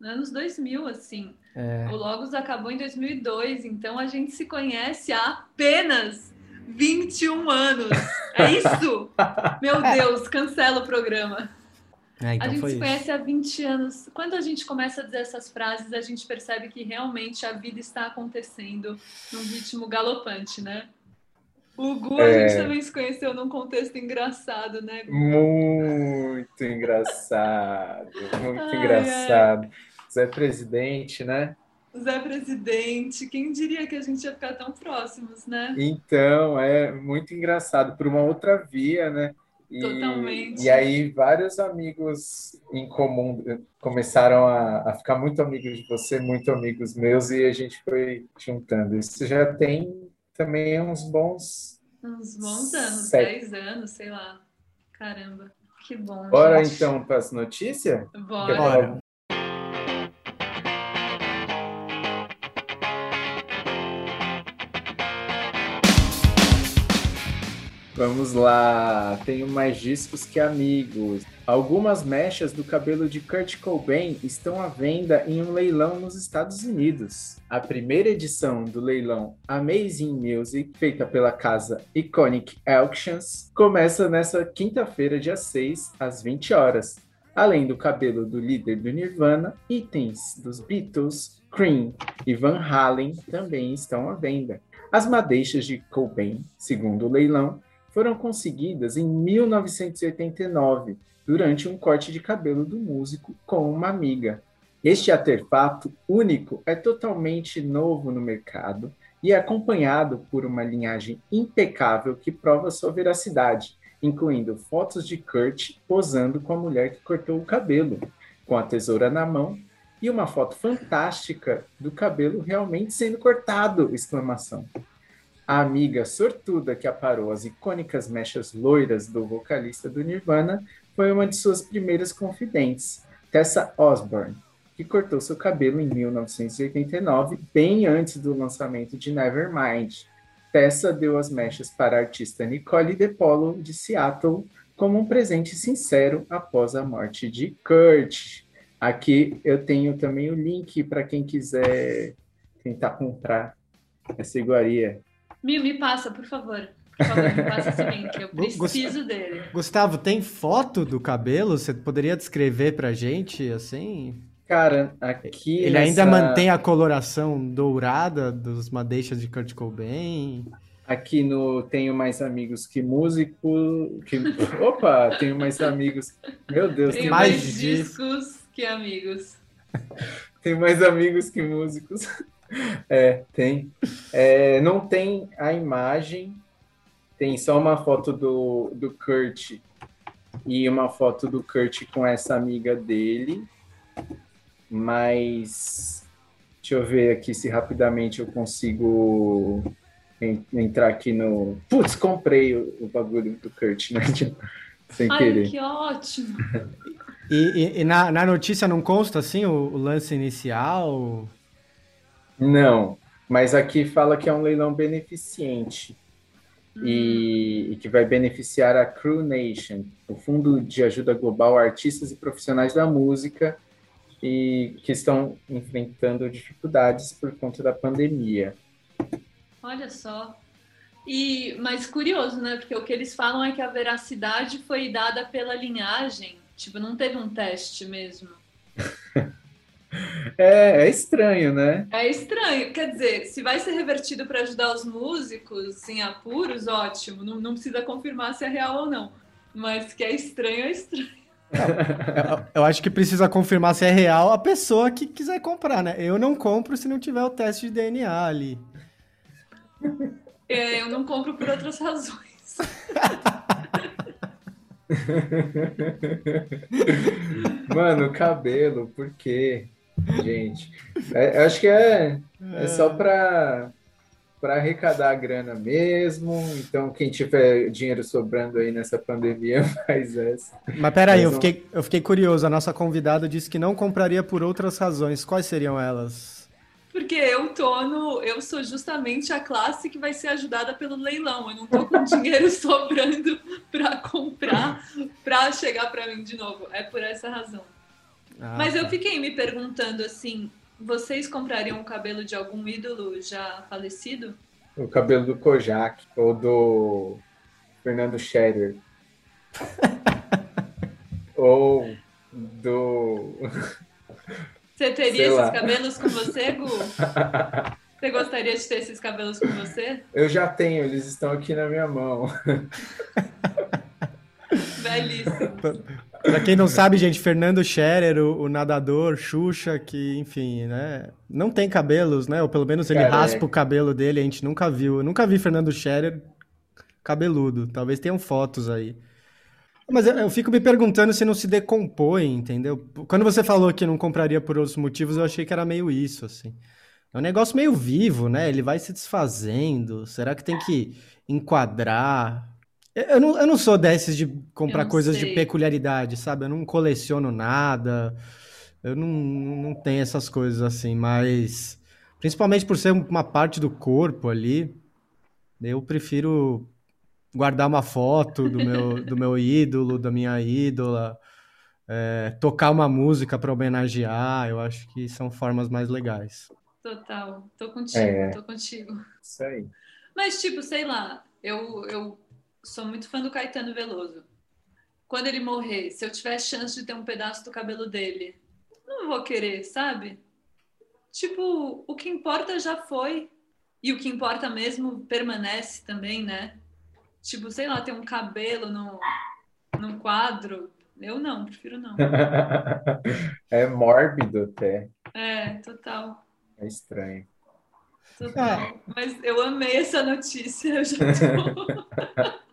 Anos 0.02 0.32
2000, 0.32 0.88
assim. 0.88 1.36
É. 1.56 1.88
O 1.90 1.96
Logos 1.96 2.34
acabou 2.34 2.70
em 2.70 2.78
2002, 2.78 3.64
então 3.64 3.98
a 3.98 4.08
gente 4.08 4.32
se 4.32 4.46
conhece 4.46 5.14
há 5.14 5.26
apenas 5.30 6.34
21 6.68 7.50
anos. 7.50 7.90
É 8.34 8.52
isso? 8.60 9.10
Meu 9.62 9.84
é. 9.84 9.96
Deus, 9.96 10.28
cancela 10.28 10.82
o 10.82 10.86
programa. 10.86 11.50
É, 12.22 12.36
então 12.36 12.48
a 12.48 12.50
gente 12.50 12.62
se 12.62 12.68
isso. 12.68 12.80
conhece 12.80 13.12
há 13.12 13.18
20 13.18 13.64
anos. 13.64 14.10
Quando 14.14 14.36
a 14.36 14.42
gente 14.42 14.66
começa 14.66 15.02
a 15.02 15.06
dizer 15.06 15.20
essas 15.20 15.50
frases, 15.50 15.94
a 15.94 16.02
gente 16.02 16.26
percebe 16.26 16.70
que 16.70 16.84
realmente 16.84 17.46
a 17.46 17.54
vida 17.54 17.80
está 17.80 18.08
acontecendo 18.08 19.00
num 19.32 19.44
ritmo 19.44 19.88
galopante, 19.88 20.62
né? 20.62 20.88
O 21.78 21.96
Gu, 21.96 22.22
a 22.22 22.32
gente 22.32 22.56
também 22.56 22.82
se 22.82 22.92
conheceu 22.92 23.34
num 23.34 23.50
contexto 23.50 23.98
engraçado, 23.98 24.82
né? 24.82 25.04
Gu? 25.04 25.12
Muito 25.14 26.64
engraçado, 26.64 28.10
muito 28.42 28.62
ai, 28.62 28.76
engraçado. 28.78 29.64
Ai. 29.64 29.95
Zé 30.16 30.26
Presidente, 30.28 31.26
né? 31.26 31.58
Zé 31.98 32.20
Presidente. 32.20 33.28
Quem 33.28 33.52
diria 33.52 33.86
que 33.86 33.98
a 33.98 34.02
gente 34.02 34.24
ia 34.24 34.34
ficar 34.34 34.54
tão 34.54 34.72
próximos, 34.72 35.46
né? 35.46 35.76
Então, 35.78 36.58
é 36.58 36.90
muito 36.90 37.34
engraçado, 37.34 37.98
por 37.98 38.08
uma 38.08 38.22
outra 38.22 38.56
via, 38.56 39.10
né? 39.10 39.36
E, 39.70 39.82
Totalmente. 39.82 40.64
E 40.64 40.70
aí, 40.70 41.12
vários 41.12 41.60
amigos 41.60 42.56
em 42.72 42.88
comum 42.88 43.44
começaram 43.82 44.48
a, 44.48 44.90
a 44.90 44.94
ficar 44.94 45.18
muito 45.18 45.42
amigos 45.42 45.78
de 45.78 45.88
você, 45.88 46.18
muito 46.18 46.50
amigos 46.50 46.96
meus, 46.96 47.30
e 47.30 47.44
a 47.44 47.52
gente 47.52 47.84
foi 47.84 48.26
juntando. 48.40 48.96
Isso 48.96 49.26
já 49.26 49.54
tem 49.54 50.10
também 50.34 50.80
uns 50.80 51.04
bons. 51.04 51.82
Uns 52.02 52.38
bons 52.38 52.74
anos, 52.74 53.10
Sete. 53.10 53.50
10 53.50 53.54
anos, 53.54 53.92
sei 53.92 54.12
lá. 54.12 54.40
Caramba, 54.94 55.52
que 55.86 55.98
bom. 55.98 56.30
Bora 56.30 56.64
gente. 56.64 56.76
então 56.76 57.04
para 57.04 57.18
as 57.18 57.32
notícias? 57.34 58.08
Bora. 58.12 58.56
Bora. 58.56 59.05
Vamos 67.96 68.34
lá, 68.34 69.18
tenho 69.26 69.48
mais 69.48 69.78
discos 69.78 70.26
que 70.26 70.38
amigos. 70.38 71.24
Algumas 71.48 72.04
mechas 72.04 72.52
do 72.52 72.62
cabelo 72.62 73.08
de 73.08 73.22
Kurt 73.22 73.58
Cobain 73.62 74.18
estão 74.22 74.62
à 74.62 74.68
venda 74.68 75.24
em 75.26 75.42
um 75.42 75.54
leilão 75.54 75.98
nos 75.98 76.14
Estados 76.14 76.66
Unidos. 76.66 77.38
A 77.50 77.58
primeira 77.58 78.10
edição 78.10 78.66
do 78.66 78.82
leilão 78.82 79.38
Amazing 79.48 80.12
Music, 80.12 80.78
feita 80.78 81.06
pela 81.06 81.32
casa 81.32 81.82
Iconic 81.96 82.58
Auctions, 82.68 83.50
começa 83.56 84.10
nesta 84.10 84.44
quinta-feira, 84.44 85.18
dia 85.18 85.38
6, 85.38 85.94
às 85.98 86.22
20 86.22 86.54
horas. 86.54 86.98
Além 87.34 87.66
do 87.66 87.78
cabelo 87.78 88.26
do 88.26 88.42
líder 88.42 88.76
do 88.76 88.92
Nirvana, 88.92 89.56
itens 89.70 90.38
dos 90.44 90.60
Beatles, 90.60 91.42
Cream 91.50 91.94
e 92.28 92.36
Van 92.36 92.60
Halen 92.60 93.14
também 93.32 93.74
estão 93.74 94.10
à 94.10 94.16
venda. 94.16 94.60
As 94.92 95.08
madeixas 95.08 95.66
de 95.66 95.80
Cobain, 95.90 96.44
segundo 96.58 97.06
o 97.06 97.12
leilão, 97.12 97.62
foram 97.96 98.14
conseguidas 98.14 98.98
em 98.98 99.08
1989, 99.08 100.98
durante 101.26 101.70
um 101.70 101.78
corte 101.78 102.12
de 102.12 102.20
cabelo 102.20 102.66
do 102.66 102.78
músico 102.78 103.34
com 103.46 103.72
uma 103.72 103.88
amiga. 103.88 104.44
Este 104.84 105.14
artefato 105.14 105.90
único 106.06 106.62
é 106.66 106.76
totalmente 106.76 107.62
novo 107.62 108.12
no 108.12 108.20
mercado 108.20 108.94
e 109.24 109.32
é 109.32 109.38
acompanhado 109.38 110.28
por 110.30 110.46
uma 110.46 110.62
linhagem 110.62 111.22
impecável 111.32 112.18
que 112.18 112.34
prova 112.34 112.70
sua 112.70 112.92
veracidade, 112.92 113.78
incluindo 114.04 114.58
fotos 114.58 115.08
de 115.08 115.16
Kurt 115.16 115.78
posando 115.88 116.42
com 116.42 116.52
a 116.52 116.58
mulher 116.58 116.96
que 116.96 117.02
cortou 117.02 117.40
o 117.40 117.46
cabelo, 117.46 117.98
com 118.46 118.58
a 118.58 118.64
tesoura 118.64 119.10
na 119.10 119.26
mão, 119.26 119.58
e 120.02 120.10
uma 120.10 120.28
foto 120.28 120.58
fantástica 120.58 121.66
do 121.80 121.90
cabelo 121.90 122.42
realmente 122.42 122.94
sendo 122.94 123.18
cortado! 123.18 123.96
Exclamação. 123.96 124.66
A 125.48 125.62
amiga 125.62 126.06
sortuda 126.06 126.76
que 126.76 126.88
aparou 126.88 127.32
as 127.32 127.46
icônicas 127.46 128.10
mechas 128.10 128.52
loiras 128.52 129.08
do 129.08 129.24
vocalista 129.28 129.88
do 129.88 130.04
Nirvana 130.04 130.64
foi 130.96 131.12
uma 131.12 131.28
de 131.28 131.36
suas 131.36 131.62
primeiras 131.62 132.12
confidentes, 132.12 133.06
Tessa 133.32 133.72
Osborne, 133.78 134.36
que 134.76 134.84
cortou 134.84 135.22
seu 135.22 135.36
cabelo 135.36 135.80
em 135.80 135.86
1989, 135.86 137.38
bem 137.54 137.86
antes 137.86 138.18
do 138.18 138.36
lançamento 138.36 138.98
de 138.98 139.12
Nevermind. 139.12 140.08
Tessa 140.52 140.92
deu 140.92 141.16
as 141.16 141.30
mechas 141.30 141.70
para 141.70 141.98
a 141.98 142.00
artista 142.00 142.44
Nicole 142.44 142.96
DePolo, 142.96 143.62
de 143.62 143.74
Seattle, 143.74 144.48
como 144.76 144.98
um 144.98 145.06
presente 145.06 145.54
sincero 145.56 146.26
após 146.28 146.76
a 146.76 146.84
morte 146.84 147.30
de 147.30 147.56
Kurt. 147.64 148.44
Aqui 148.82 149.40
eu 149.44 149.64
tenho 149.64 149.96
também 149.96 150.32
o 150.32 150.36
link 150.36 150.84
para 150.84 151.04
quem 151.04 151.24
quiser 151.24 152.16
tentar 152.64 152.92
comprar 152.92 153.56
essa 154.18 154.40
iguaria. 154.40 155.00
Me, 155.46 155.60
me 155.60 155.76
passa, 155.76 156.10
por 156.10 156.26
favor. 156.26 156.68
Por 156.98 157.06
favor, 157.06 157.24
me 157.36 157.44
passa 157.44 157.70
esse 157.70 157.84
link. 157.84 158.20
Eu 158.20 158.30
preciso 158.30 159.06
dele. 159.06 159.42
Gustavo, 159.54 159.98
tem 159.98 160.22
foto 160.22 160.84
do 160.84 161.00
cabelo? 161.00 161.58
Você 161.58 161.74
poderia 161.74 162.16
descrever 162.18 162.72
pra 162.72 162.94
gente, 162.94 163.52
assim? 163.52 164.16
Cara, 164.48 164.96
aqui. 165.00 165.58
Ele 165.60 165.78
ainda 165.78 166.06
nessa- 166.06 166.20
mantém 166.28 166.50
a 166.50 166.58
coloração 166.58 167.38
dourada 167.54 168.32
dos 168.32 168.70
madeixas 168.70 169.20
de 169.22 169.28
Kurt 169.28 169.54
Cobain? 169.54 170.46
Aqui 170.88 171.24
no 171.24 171.64
Tenho 171.64 171.94
Mais 171.94 172.22
Amigos 172.22 172.66
que 172.66 172.82
Músico. 172.82 174.00
Que... 174.06 174.18
Opa, 174.62 175.16
tenho 175.20 175.36
mais 175.38 175.60
amigos. 175.62 176.14
Meu 176.50 176.72
Deus, 176.72 176.94
Tem 176.94 177.04
tem 177.04 177.12
mais 177.12 177.32
mais, 177.32 177.54
discos 177.56 178.40
que 178.54 178.66
amigos. 178.66 179.36
tem 180.42 180.56
mais 180.56 180.82
amigos 180.82 181.30
que 181.30 181.42
músicos. 181.42 182.08
É, 182.90 183.24
tem. 183.34 183.72
É, 184.14 184.62
não 184.62 184.80
tem 184.88 185.30
a 185.38 185.52
imagem, 185.52 186.34
tem 187.18 187.38
só 187.38 187.60
uma 187.60 187.78
foto 187.84 188.14
do, 188.14 188.72
do 188.74 188.92
Kurt 188.94 189.60
e 190.46 190.70
uma 190.70 190.90
foto 190.90 191.28
do 191.28 191.44
Kurt 191.44 191.84
com 191.92 192.06
essa 192.06 192.36
amiga 192.36 192.76
dele. 192.76 193.46
Mas 194.70 196.08
deixa 196.62 196.76
eu 196.76 196.86
ver 196.86 197.12
aqui 197.18 197.34
se 197.34 197.50
rapidamente 197.50 198.20
eu 198.20 198.28
consigo 198.28 199.64
en- 200.22 200.46
entrar 200.54 200.88
aqui 200.90 201.14
no. 201.14 201.58
Putz, 201.70 201.96
comprei 201.96 202.56
o, 202.56 202.76
o 202.82 202.88
bagulho 202.88 203.38
do 203.42 203.50
Kurt, 203.50 203.92
né? 203.92 204.02
Sem 204.90 205.10
Ai, 205.12 205.18
querer. 205.18 205.50
que 205.50 205.60
ótimo. 205.60 206.38
E, 207.30 207.36
e- 207.36 207.82
e 207.82 207.84
na, 207.84 208.12
na 208.12 208.26
notícia 208.26 208.68
não 208.68 208.82
consta, 208.82 209.20
assim, 209.20 209.46
o, 209.46 209.52
o 209.52 209.78
lance 209.78 210.14
inicial? 210.14 211.28
Não, 212.40 212.98
mas 213.28 213.56
aqui 213.56 213.86
fala 213.86 214.18
que 214.18 214.30
é 214.30 214.34
um 214.34 214.42
leilão 214.42 214.74
beneficente 214.74 215.96
e, 216.84 217.70
e 217.72 217.76
que 217.78 217.88
vai 217.88 218.06
beneficiar 218.06 218.76
a 218.76 218.86
Crew 218.86 219.24
Nation, 219.24 219.86
o 220.08 220.16
Fundo 220.16 220.60
de 220.60 220.84
Ajuda 220.84 221.14
Global 221.14 221.58
a 221.58 221.64
Artistas 221.64 222.12
e 222.12 222.16
Profissionais 222.16 222.74
da 222.74 222.86
Música 222.86 223.58
e 224.22 224.76
que 224.84 224.92
estão 224.92 225.38
enfrentando 225.50 226.30
dificuldades 226.30 227.14
por 227.14 227.34
conta 227.36 227.64
da 227.64 227.74
pandemia. 227.74 228.56
Olha 229.62 229.90
só. 229.90 230.38
E, 231.08 231.56
mas 231.60 231.86
curioso, 231.86 232.42
né? 232.42 232.58
Porque 232.58 232.76
o 232.76 232.84
que 232.84 232.92
eles 232.92 233.14
falam 233.14 233.44
é 233.44 233.52
que 233.52 233.62
a 233.62 233.70
veracidade 233.70 234.60
foi 234.60 234.92
dada 234.92 235.26
pela 235.26 235.54
linhagem. 235.54 236.38
Tipo, 236.56 236.80
não 236.80 236.96
teve 236.96 237.18
um 237.18 237.30
teste 237.30 237.86
mesmo. 237.86 238.30
É, 240.38 240.86
é 240.86 240.90
estranho, 240.90 241.54
né? 241.54 241.88
É 241.92 242.10
estranho. 242.10 242.74
Quer 242.74 242.92
dizer, 242.92 243.26
se 243.26 243.42
vai 243.42 243.60
ser 243.60 243.72
revertido 243.72 244.26
para 244.26 244.42
ajudar 244.42 244.74
os 244.74 244.86
músicos 244.86 245.88
em 245.88 246.02
apuros, 246.02 246.68
ótimo. 246.68 247.24
Não, 247.24 247.40
não 247.40 247.54
precisa 247.54 247.82
confirmar 247.82 248.34
se 248.34 248.46
é 248.46 248.50
real 248.50 248.82
ou 248.82 248.90
não. 248.90 249.12
Mas 249.54 249.94
que 249.94 250.04
é 250.04 250.14
estranho, 250.14 250.66
é 250.66 250.72
estranho. 250.72 251.26
Eu, 251.52 252.46
eu 252.56 252.66
acho 252.66 252.82
que 252.82 252.90
precisa 252.90 253.30
confirmar 253.30 253.76
se 253.76 253.86
é 253.86 253.92
real 253.92 254.34
a 254.34 254.38
pessoa 254.38 254.92
que 254.92 255.06
quiser 255.06 255.40
comprar, 255.40 255.84
né? 255.84 255.96
Eu 255.98 256.18
não 256.18 256.36
compro 256.36 256.76
se 256.76 256.88
não 256.88 257.00
tiver 257.00 257.24
o 257.24 257.30
teste 257.30 257.68
de 257.68 257.74
DNA 257.74 258.26
ali. 258.26 258.60
É, 260.50 260.82
eu 260.82 260.90
não 260.90 261.06
compro 261.06 261.36
por 261.36 261.50
outras 261.50 261.80
razões. 261.80 262.58
Mano, 267.74 268.14
cabelo, 268.14 268.88
por 268.90 269.12
quê? 269.14 269.68
Gente, 270.24 270.72
é- 271.14 271.38
eu 271.42 271.46
acho 271.46 271.60
que 271.60 271.68
é, 271.68 272.20
é 272.56 272.68
só 272.68 272.90
para 272.90 273.72
para 274.42 274.58
arrecadar 274.58 275.10
a 275.10 275.16
grana 275.16 275.56
mesmo. 275.56 276.40
Então, 276.58 276.92
quem 276.92 277.10
tiver 277.10 277.70
dinheiro 277.72 278.04
sobrando 278.04 278.60
aí 278.60 278.72
nessa 278.72 279.00
pandemia, 279.00 279.64
faz 279.88 280.16
essa. 280.16 280.56
Mas 280.78 280.94
peraí, 280.94 281.24
eu 281.24 281.32
Mas 281.32 281.34
não- 281.34 281.42
fiquei, 281.42 281.66
eu 281.74 281.82
fiquei 281.82 282.02
curioso. 282.02 282.46
A 282.46 282.50
nossa 282.50 282.72
convidada 282.72 283.28
disse 283.28 283.50
que 283.50 283.58
não 283.58 283.74
compraria 283.74 284.22
por 284.22 284.44
outras 284.44 284.78
razões. 284.78 285.26
Quais 285.26 285.48
seriam 285.48 285.80
elas? 285.80 286.48
Porque 286.92 287.16
eu 287.16 287.50
tô 287.56 287.82
no. 287.88 288.22
Eu 288.22 288.40
sou 288.40 288.64
justamente 288.64 289.34
a 289.34 289.40
classe 289.40 289.90
que 289.90 289.98
vai 289.98 290.14
ser 290.14 290.28
ajudada 290.28 290.74
pelo 290.76 290.96
leilão. 290.96 291.50
Eu 291.50 291.56
não 291.58 291.66
tô 291.66 291.86
com 291.88 292.04
dinheiro 292.06 292.48
sobrando 292.52 293.40
para 293.72 293.98
comprar 293.98 294.88
para 295.24 295.52
chegar 295.54 295.92
para 295.92 296.06
mim 296.16 296.24
de 296.24 296.38
novo. 296.38 296.68
É 296.72 296.84
por 296.84 297.02
essa 297.02 297.30
razão. 297.30 297.62
Ah, 298.40 298.56
Mas 298.58 298.76
eu 298.76 298.84
tá. 298.84 298.90
fiquei 298.90 299.20
me 299.20 299.32
perguntando 299.32 300.04
assim: 300.04 300.52
vocês 300.80 301.28
comprariam 301.28 301.80
o 301.82 301.84
cabelo 301.86 302.24
de 302.24 302.36
algum 302.36 302.68
ídolo 302.68 303.22
já 303.22 303.64
falecido? 303.70 304.38
O 304.76 304.88
cabelo 304.88 305.26
do 305.26 305.38
Kojak 305.38 306.04
ou 306.16 306.34
do 306.34 307.18
Fernando 307.84 308.20
Scherer. 308.20 308.76
ou 311.36 311.96
do. 312.32 313.38
Você 314.76 314.92
teria 314.92 315.12
Sei 315.14 315.26
esses 315.28 315.38
lá. 315.38 315.52
cabelos 315.52 315.98
com 315.98 316.10
você, 316.10 316.52
Gu? 316.52 316.68
Você 317.98 318.12
gostaria 318.12 318.56
de 318.56 318.68
ter 318.68 318.80
esses 318.80 319.00
cabelos 319.00 319.40
com 319.40 319.48
você? 319.48 320.04
Eu 320.14 320.28
já 320.28 320.46
tenho, 320.48 320.84
eles 320.84 321.06
estão 321.08 321.32
aqui 321.32 321.56
na 321.56 321.68
minha 321.68 321.88
mão. 321.88 322.28
Belíssimo. 324.84 325.84
Pra 326.26 326.40
quem 326.40 326.56
não 326.56 326.68
sabe, 326.68 326.98
gente, 326.98 327.20
Fernando 327.20 327.64
Scherer, 327.64 328.18
o, 328.18 328.42
o, 328.42 328.50
nadador, 328.50 329.16
Xuxa, 329.16 329.78
que, 329.78 330.18
enfim, 330.18 330.66
né? 330.66 331.10
Não 331.30 331.52
tem 331.52 331.70
cabelos, 331.70 332.28
né? 332.28 332.42
Ou 332.42 332.50
pelo 332.50 332.66
menos 332.66 332.90
ele 332.90 333.04
raspa 333.04 333.46
o 333.46 333.50
cabelo 333.50 333.94
dele, 333.94 334.20
a 334.20 334.24
gente 334.24 334.44
nunca 334.44 334.70
viu. 334.70 334.98
Eu 334.98 335.04
nunca 335.04 335.28
vi 335.28 335.38
Fernando 335.38 335.72
Scherer 335.72 336.22
cabeludo. 337.04 337.68
Talvez 337.68 338.00
tenham 338.00 338.18
fotos 338.18 338.70
aí. 338.70 338.98
Mas 339.90 340.08
eu, 340.08 340.18
eu 340.18 340.30
fico 340.30 340.50
me 340.50 340.60
perguntando 340.60 341.14
se 341.14 341.24
não 341.24 341.36
se 341.36 341.48
decompõe, 341.48 342.34
entendeu? 342.34 342.90
Quando 343.08 343.24
você 343.24 343.44
falou 343.44 343.72
que 343.72 343.86
não 343.86 343.98
compraria 343.98 344.42
por 344.42 344.58
outros 344.58 344.76
motivos, 344.76 345.16
eu 345.16 345.24
achei 345.24 345.46
que 345.46 345.54
era 345.54 345.64
meio 345.64 345.92
isso, 345.92 346.26
assim. 346.26 346.56
É 347.14 347.18
um 347.18 347.22
negócio 347.22 347.56
meio 347.56 347.74
vivo, 347.74 348.28
né? 348.28 348.50
Ele 348.50 348.62
vai 348.62 348.80
se 348.80 348.92
desfazendo. 348.92 350.06
Será 350.08 350.34
que 350.34 350.44
tem 350.44 350.58
que 350.60 350.98
enquadrar? 351.30 352.55
Eu 352.96 353.20
não, 353.20 353.38
eu 353.38 353.46
não 353.46 353.58
sou 353.58 353.78
desses 353.78 354.16
de 354.16 354.26
comprar 354.54 354.86
coisas 354.86 355.18
sei. 355.18 355.30
de 355.30 355.36
peculiaridade, 355.36 356.16
sabe? 356.16 356.46
Eu 356.46 356.50
não 356.50 356.66
coleciono 356.66 357.30
nada. 357.30 358.16
Eu 358.82 358.96
não, 358.96 359.08
não 359.08 359.76
tenho 359.76 360.02
essas 360.02 360.30
coisas 360.30 360.62
assim, 360.62 360.96
mas 360.96 361.78
principalmente 362.20 362.66
por 362.66 362.78
ser 362.78 362.92
uma 362.92 363.24
parte 363.24 363.60
do 363.60 363.70
corpo 363.70 364.30
ali, 364.30 364.74
eu 365.62 365.82
prefiro 365.82 366.70
guardar 367.34 367.68
uma 367.68 367.82
foto 367.82 368.50
do 368.50 368.64
meu, 368.64 368.94
do 369.04 369.18
meu 369.18 369.38
ídolo, 369.38 370.00
da 370.00 370.10
minha 370.10 370.40
ídola, 370.40 371.20
é, 371.88 372.38
tocar 372.40 372.72
uma 372.72 372.88
música 372.88 373.38
para 373.38 373.52
homenagear. 373.52 374.48
Eu 374.48 374.60
acho 374.60 374.88
que 374.94 375.10
são 375.10 375.30
formas 375.30 375.68
mais 375.68 375.90
legais. 375.90 376.50
Total, 376.82 377.50
tô 377.58 377.72
contigo, 377.72 378.00
é. 378.00 378.30
tô 378.30 378.44
contigo. 378.44 378.94
Isso 379.22 379.44
aí. 379.44 379.68
Mas, 380.16 380.40
tipo, 380.40 380.64
sei 380.64 380.86
lá, 380.86 381.24
eu, 381.44 381.84
eu 381.88 382.20
sou 382.66 382.86
muito 382.86 383.08
fã 383.08 383.22
do 383.22 383.32
Caetano 383.32 383.74
Veloso. 383.74 384.24
Quando 385.08 385.28
ele 385.28 385.40
morrer, 385.40 385.92
se 385.92 386.04
eu 386.04 386.12
tiver 386.12 386.40
chance 386.40 386.80
de 386.80 386.86
ter 386.86 386.94
um 386.94 387.06
pedaço 387.06 387.46
do 387.46 387.52
cabelo 387.52 387.88
dele, 387.88 388.36
não 388.88 389.08
vou 389.08 389.24
querer, 389.24 389.64
sabe? 389.64 390.20
Tipo, 391.12 391.86
o 391.88 391.96
que 391.96 392.10
importa 392.10 392.60
já 392.60 392.76
foi. 392.76 393.30
E 393.82 393.94
o 393.94 394.00
que 394.00 394.10
importa 394.10 394.50
mesmo 394.50 395.06
permanece 395.06 395.86
também, 395.86 396.24
né? 396.24 396.58
Tipo, 397.22 397.52
sei 397.52 397.68
lá, 397.68 397.82
ter 397.82 397.92
um 397.92 398.04
cabelo 398.04 398.68
no, 398.68 399.00
no 399.80 400.00
quadro. 400.00 400.72
Eu 401.00 401.20
não, 401.20 401.46
prefiro 401.46 401.78
não. 401.78 401.96
é 403.52 403.68
mórbido 403.68 404.44
até. 404.44 404.90
É, 405.14 405.56
total. 405.60 406.26
É 406.58 406.66
estranho. 406.66 407.28
Total. 408.18 408.60
É. 408.60 408.74
Mas 408.88 409.24
eu 409.24 409.42
amei 409.42 409.78
essa 409.78 410.02
notícia, 410.02 410.76
eu 410.76 410.84
já 410.84 410.98
tô. 410.98 412.36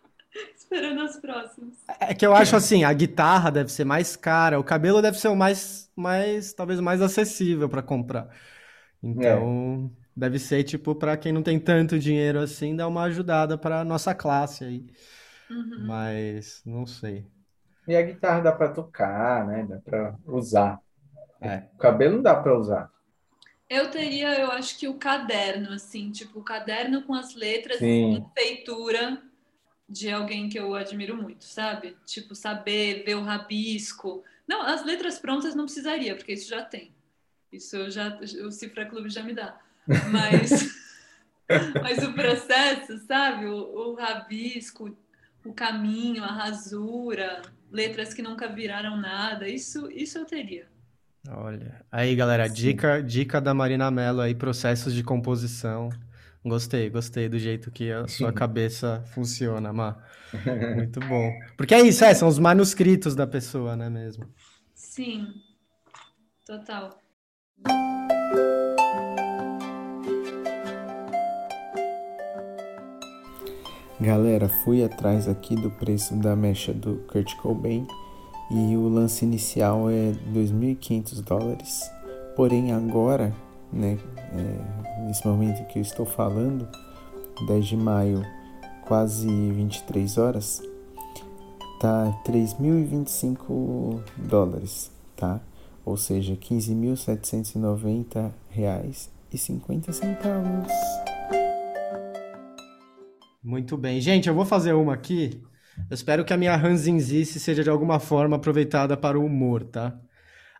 Esperando 0.73 1.01
as 1.01 1.17
próximas. 1.17 1.75
É 1.99 2.15
que 2.15 2.25
eu 2.25 2.33
acho 2.33 2.55
assim, 2.55 2.83
a 2.83 2.91
guitarra 2.91 3.51
deve 3.51 3.71
ser 3.71 3.85
mais 3.85 4.15
cara, 4.15 4.59
o 4.59 4.63
cabelo 4.63 5.03
deve 5.03 5.19
ser 5.19 5.27
o 5.27 5.35
mais, 5.35 5.91
mais 5.95 6.51
talvez 6.51 6.79
mais 6.79 6.99
acessível 6.99 7.69
para 7.69 7.83
comprar. 7.83 8.27
Então, 9.01 9.91
é. 9.93 10.19
deve 10.19 10.39
ser 10.39 10.63
tipo 10.63 10.95
para 10.95 11.15
quem 11.15 11.31
não 11.31 11.43
tem 11.43 11.59
tanto 11.59 11.99
dinheiro 11.99 12.39
assim, 12.39 12.75
dar 12.75 12.87
uma 12.87 13.03
ajudada 13.03 13.55
para 13.55 13.85
nossa 13.85 14.15
classe 14.15 14.63
aí. 14.63 14.87
Uhum. 15.47 15.85
Mas 15.85 16.63
não 16.65 16.87
sei. 16.87 17.27
E 17.87 17.95
a 17.95 18.01
guitarra 18.01 18.41
dá 18.41 18.51
para 18.51 18.69
tocar, 18.69 19.45
né? 19.45 19.67
Dá 19.69 19.77
para 19.77 20.15
usar. 20.25 20.79
É. 21.39 21.65
O 21.75 21.77
cabelo 21.77 22.15
não 22.15 22.23
dá 22.23 22.33
para 22.33 22.57
usar. 22.57 22.89
Eu 23.69 23.91
teria, 23.91 24.39
eu 24.39 24.51
acho 24.51 24.79
que 24.79 24.87
o 24.87 24.95
caderno, 24.95 25.71
assim, 25.71 26.09
tipo, 26.09 26.39
o 26.39 26.43
caderno 26.43 27.03
com 27.03 27.13
as 27.13 27.35
letras 27.35 27.77
Sim. 27.77 28.15
em 28.15 28.25
feitura 28.33 29.21
de 29.93 30.11
alguém 30.11 30.49
que 30.49 30.59
eu 30.59 30.73
admiro 30.73 31.15
muito, 31.15 31.45
sabe? 31.45 31.95
Tipo, 32.05 32.33
saber 32.33 33.03
ver 33.05 33.15
o 33.15 33.23
rabisco. 33.23 34.23
Não, 34.47 34.63
as 34.63 34.83
letras 34.83 35.19
prontas 35.19 35.53
não 35.53 35.65
precisaria, 35.65 36.15
porque 36.15 36.33
isso 36.33 36.49
já 36.49 36.63
tem. 36.63 36.91
Isso 37.51 37.89
já 37.91 38.17
o 38.43 38.51
Cifra 38.51 38.85
Clube 38.87 39.09
já 39.09 39.21
me 39.21 39.33
dá. 39.33 39.57
Mas 40.11 40.73
mas 41.81 41.99
o 41.99 42.13
processo, 42.13 42.97
sabe? 43.05 43.45
O, 43.45 43.91
o 43.91 43.93
rabisco, 43.93 44.97
o 45.45 45.53
caminho, 45.53 46.23
a 46.23 46.31
rasura, 46.31 47.43
letras 47.71 48.13
que 48.13 48.23
nunca 48.23 48.47
viraram 48.47 48.97
nada, 48.97 49.47
isso 49.47 49.89
isso 49.91 50.17
eu 50.17 50.25
teria. 50.25 50.65
Olha, 51.29 51.85
aí 51.91 52.15
galera, 52.15 52.49
dica 52.49 53.01
dica 53.01 53.39
da 53.39 53.53
Marina 53.53 53.91
Mello 53.91 54.21
aí, 54.21 54.33
processos 54.33 54.93
de 54.93 55.03
composição. 55.03 55.89
Gostei, 56.45 56.89
gostei 56.89 57.29
do 57.29 57.39
jeito 57.39 57.71
que 57.71 57.89
a 57.89 58.05
sua 58.07 58.31
cabeça 58.33 59.01
funciona, 59.13 59.71
Má. 59.71 59.97
Muito 60.75 60.99
bom. 60.99 61.31
Porque 61.55 61.73
é 61.73 61.81
isso, 61.81 62.03
é, 62.03 62.13
são 62.13 62.27
os 62.27 62.37
manuscritos 62.37 63.15
da 63.15 63.25
pessoa, 63.25 63.75
né 63.75 63.89
mesmo? 63.89 64.25
Sim, 64.75 65.27
total. 66.45 66.99
Galera, 74.01 74.49
fui 74.49 74.83
atrás 74.83 75.29
aqui 75.29 75.55
do 75.55 75.71
preço 75.71 76.13
da 76.17 76.35
mecha 76.35 76.73
do 76.73 76.97
Kurt 77.07 77.33
Cobain 77.37 77.87
e 78.51 78.75
o 78.75 78.89
lance 78.89 79.23
inicial 79.23 79.89
é 79.89 80.11
2.500 80.33 81.21
dólares. 81.21 81.89
Porém, 82.35 82.73
agora 82.73 83.33
né? 83.73 83.97
É, 84.37 84.82
nesse 84.99 85.25
momento 85.27 85.65
que 85.67 85.79
eu 85.79 85.81
estou 85.81 86.05
falando, 86.05 86.67
10 87.47 87.65
de 87.65 87.77
maio, 87.77 88.25
quase 88.81 89.27
23 89.27 90.17
horas, 90.17 90.61
tá 91.79 92.21
3.025 92.25 94.01
dólares, 94.17 94.91
tá? 95.15 95.41
Ou 95.85 95.97
seja, 95.97 96.35
15.790 96.35 98.31
reais 98.49 99.11
e 99.31 99.37
50 99.37 99.91
centavos. 99.91 100.71
Muito 103.43 103.75
bem. 103.75 103.99
Gente, 103.99 104.29
eu 104.29 104.35
vou 104.35 104.45
fazer 104.45 104.73
uma 104.73 104.93
aqui. 104.93 105.43
Eu 105.89 105.95
espero 105.95 106.23
que 106.23 106.31
a 106.31 106.37
minha 106.37 106.55
ranzinzice 106.55 107.39
seja 107.39 107.63
de 107.63 107.69
alguma 107.69 107.99
forma 107.99 108.37
aproveitada 108.37 108.95
para 108.95 109.19
o 109.19 109.25
humor, 109.25 109.63
tá? 109.65 109.99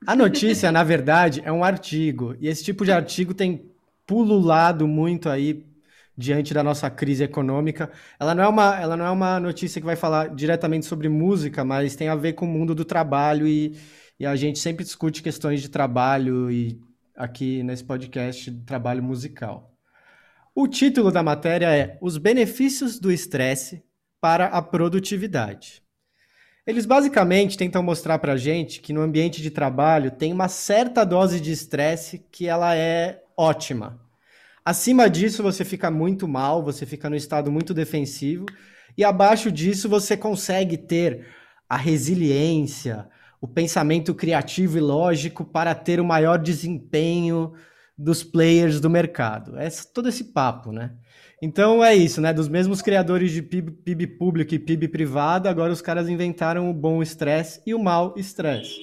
A 0.05 0.15
notícia, 0.15 0.69
na 0.71 0.83
verdade, 0.83 1.41
é 1.45 1.51
um 1.51 1.63
artigo. 1.63 2.35
E 2.39 2.47
esse 2.49 2.63
tipo 2.63 2.83
de 2.83 2.91
artigo 2.91 3.33
tem 3.33 3.72
pululado 4.05 4.87
muito 4.87 5.29
aí 5.29 5.65
diante 6.17 6.53
da 6.53 6.63
nossa 6.63 6.89
crise 6.89 7.23
econômica. 7.23 7.91
Ela 8.19 8.35
não 8.35 8.43
é 8.43 8.47
uma, 8.47 8.79
ela 8.79 8.97
não 8.97 9.05
é 9.05 9.11
uma 9.11 9.39
notícia 9.39 9.81
que 9.81 9.85
vai 9.85 9.95
falar 9.95 10.29
diretamente 10.33 10.85
sobre 10.85 11.09
música, 11.09 11.63
mas 11.63 11.95
tem 11.95 12.07
a 12.07 12.15
ver 12.15 12.33
com 12.33 12.45
o 12.45 12.49
mundo 12.49 12.75
do 12.75 12.85
trabalho 12.85 13.47
e, 13.47 13.77
e 14.19 14.25
a 14.25 14.35
gente 14.35 14.59
sempre 14.59 14.83
discute 14.83 15.23
questões 15.23 15.61
de 15.61 15.69
trabalho 15.69 16.51
e 16.51 16.79
aqui 17.15 17.63
nesse 17.63 17.83
podcast 17.83 18.51
trabalho 18.65 19.03
musical. 19.03 19.71
O 20.55 20.67
título 20.67 21.11
da 21.11 21.23
matéria 21.23 21.75
é 21.75 21.97
Os 21.99 22.17
benefícios 22.17 22.99
do 22.99 23.11
estresse 23.11 23.83
para 24.21 24.45
a 24.45 24.61
produtividade. 24.61 25.81
Eles 26.65 26.85
basicamente 26.85 27.57
tentam 27.57 27.83
mostrar 27.83 28.19
para 28.19 28.33
a 28.33 28.37
gente 28.37 28.79
que 28.79 28.93
no 28.93 29.01
ambiente 29.01 29.41
de 29.41 29.51
trabalho 29.51 30.11
tem 30.11 30.31
uma 30.31 30.47
certa 30.47 31.03
dose 31.03 31.41
de 31.41 31.51
estresse 31.51 32.19
que 32.31 32.47
ela 32.47 32.73
é 32.75 33.22
ótima. 33.37 33.99
Acima 34.65 35.09
disso 35.09 35.43
você 35.43 35.65
fica 35.65 35.91
muito 35.91 36.27
mal, 36.27 36.63
você 36.63 36.85
fica 36.85 37.09
no 37.09 37.15
estado 37.15 37.51
muito 37.51 37.73
defensivo 37.73 38.45
e 38.97 39.03
abaixo 39.03 39.51
disso 39.51 39.89
você 39.89 40.15
consegue 40.15 40.77
ter 40.77 41.25
a 41.67 41.75
resiliência, 41.75 43.07
o 43.41 43.47
pensamento 43.47 44.15
criativo 44.15 44.77
e 44.77 44.81
lógico 44.81 45.43
para 45.43 45.75
ter 45.75 45.99
o 45.99 46.05
maior 46.05 46.37
desempenho 46.37 47.53
dos 47.97 48.23
players 48.23 48.79
do 48.79 48.89
mercado. 48.89 49.57
É 49.57 49.69
todo 49.93 50.09
esse 50.09 50.25
papo, 50.25 50.71
né? 50.71 50.91
Então 51.41 51.83
é 51.83 51.93
isso, 51.93 52.21
né? 52.21 52.31
Dos 52.31 52.47
mesmos 52.47 52.81
criadores 52.81 53.31
de 53.31 53.41
PIB, 53.41 53.71
PIB 53.71 54.07
público 54.07 54.55
e 54.55 54.59
PIB 54.59 54.87
privado, 54.87 55.49
agora 55.49 55.73
os 55.73 55.81
caras 55.81 56.07
inventaram 56.07 56.69
o 56.69 56.73
bom 56.73 57.03
estresse 57.03 57.61
e 57.65 57.73
o 57.73 57.79
mau 57.79 58.13
estresse. 58.15 58.79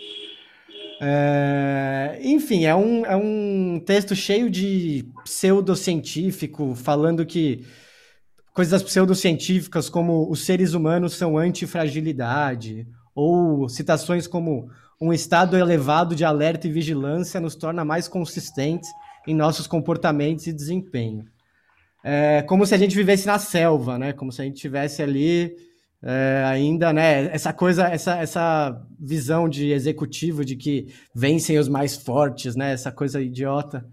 É... 1.00 2.19
Enfim, 2.23 2.64
é 2.64 2.75
um, 2.75 3.07
é 3.07 3.16
um 3.16 3.80
texto 3.85 4.14
cheio 4.14 4.50
de 4.50 5.07
pseudocientífico, 5.25 6.75
falando 6.75 7.25
que 7.25 7.64
coisas 8.54 8.83
pseudocientíficas 8.83 9.88
como 9.88 10.30
os 10.30 10.45
seres 10.45 10.75
humanos 10.75 11.14
são 11.14 11.38
antifragilidade, 11.38 12.87
ou 13.14 13.69
citações 13.69 14.26
como 14.26 14.71
um 15.00 15.12
estado 15.12 15.57
elevado 15.57 16.14
de 16.14 16.25
alerta 16.25 16.69
e 16.69 16.73
vigilância 16.73 17.40
nos 17.40 17.54
torna 17.54 17.85
mais 17.85 18.07
consistentes 18.07 18.90
em 19.26 19.35
nossos 19.35 19.66
comportamentos 19.66 20.47
e 20.47 20.52
desempenho 20.52 21.25
é, 22.02 22.42
como 22.42 22.64
se 22.66 22.75
a 22.75 22.78
gente 22.78 22.97
vivesse 22.97 23.26
na 23.26 23.38
selva, 23.38 23.99
né? 23.99 24.12
Como 24.12 24.33
se 24.33 24.40
a 24.40 24.45
gente 24.45 24.61
tivesse 24.61 25.02
ali 25.02 25.54
é, 26.02 26.42
ainda, 26.47 26.92
né? 26.92 27.26
Essa 27.26 27.52
coisa, 27.52 27.87
essa, 27.88 28.16
essa 28.16 28.87
visão 28.99 29.49
de 29.49 29.71
executivo 29.71 30.45
de 30.45 30.57
que 30.57 30.88
vencem 31.14 31.59
os 31.59 31.69
mais 31.69 31.97
fortes, 31.97 32.57
né? 32.57 32.73
Essa 32.73 32.90
coisa 32.90 33.21
idiota. 33.21 33.87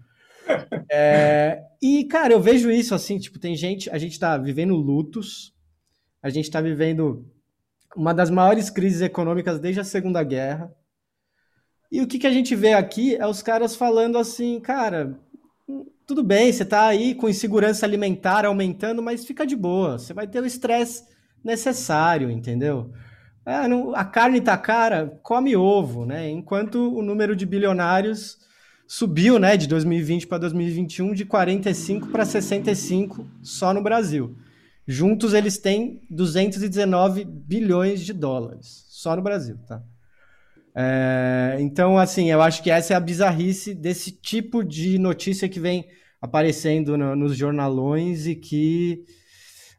É, 0.90 1.62
e, 1.82 2.04
cara, 2.04 2.32
eu 2.32 2.40
vejo 2.40 2.70
isso 2.70 2.94
assim, 2.94 3.18
tipo, 3.18 3.38
tem 3.38 3.54
gente, 3.54 3.90
a 3.90 3.98
gente 3.98 4.18
tá 4.18 4.38
vivendo 4.38 4.74
lutos, 4.74 5.52
a 6.22 6.30
gente 6.30 6.50
tá 6.50 6.62
vivendo 6.62 7.26
uma 7.94 8.14
das 8.14 8.30
maiores 8.30 8.70
crises 8.70 9.02
econômicas 9.02 9.60
desde 9.60 9.80
a 9.80 9.84
Segunda 9.84 10.22
Guerra. 10.22 10.74
E 11.92 12.00
o 12.00 12.06
que, 12.06 12.18
que 12.18 12.26
a 12.26 12.32
gente 12.32 12.56
vê 12.56 12.72
aqui 12.72 13.16
é 13.16 13.26
os 13.26 13.42
caras 13.42 13.76
falando 13.76 14.16
assim, 14.16 14.58
cara, 14.58 15.20
tudo 16.06 16.22
bem, 16.22 16.50
você 16.50 16.62
está 16.62 16.86
aí 16.86 17.14
com 17.14 17.28
insegurança 17.28 17.84
alimentar 17.84 18.46
aumentando, 18.46 19.02
mas 19.02 19.26
fica 19.26 19.46
de 19.46 19.54
boa, 19.54 19.98
você 19.98 20.14
vai 20.14 20.26
ter 20.26 20.40
o 20.40 20.46
estresse 20.46 21.04
necessário, 21.44 22.30
entendeu? 22.30 22.92
É, 23.44 23.66
não, 23.66 23.94
a 23.94 24.04
carne 24.04 24.40
tá 24.40 24.56
cara, 24.58 25.18
come 25.22 25.56
ovo, 25.56 26.04
né? 26.04 26.28
Enquanto 26.30 26.94
o 26.94 27.02
número 27.02 27.34
de 27.34 27.46
bilionários 27.46 28.38
subiu, 28.86 29.38
né, 29.38 29.56
de 29.56 29.66
2020 29.66 30.26
para 30.26 30.38
2021 30.38 31.12
de 31.12 31.24
45 31.26 32.08
para 32.08 32.24
65 32.24 33.26
só 33.42 33.74
no 33.74 33.82
Brasil. 33.82 34.36
Juntos 34.86 35.34
eles 35.34 35.58
têm 35.58 36.00
219 36.10 37.24
bilhões 37.24 38.00
de 38.00 38.14
dólares 38.14 38.86
só 38.88 39.14
no 39.14 39.20
Brasil, 39.20 39.58
tá? 39.66 39.82
É, 40.74 41.56
então, 41.60 41.98
assim, 41.98 42.30
eu 42.30 42.40
acho 42.40 42.62
que 42.62 42.70
essa 42.70 42.94
é 42.94 42.96
a 42.96 43.00
bizarrice 43.00 43.74
desse 43.74 44.12
tipo 44.12 44.64
de 44.64 44.98
notícia 44.98 45.48
que 45.48 45.58
vem 45.60 45.86
aparecendo 46.20 46.96
no, 46.96 47.14
nos 47.14 47.36
jornalões 47.36 48.26
e 48.26 48.34
que, 48.34 49.04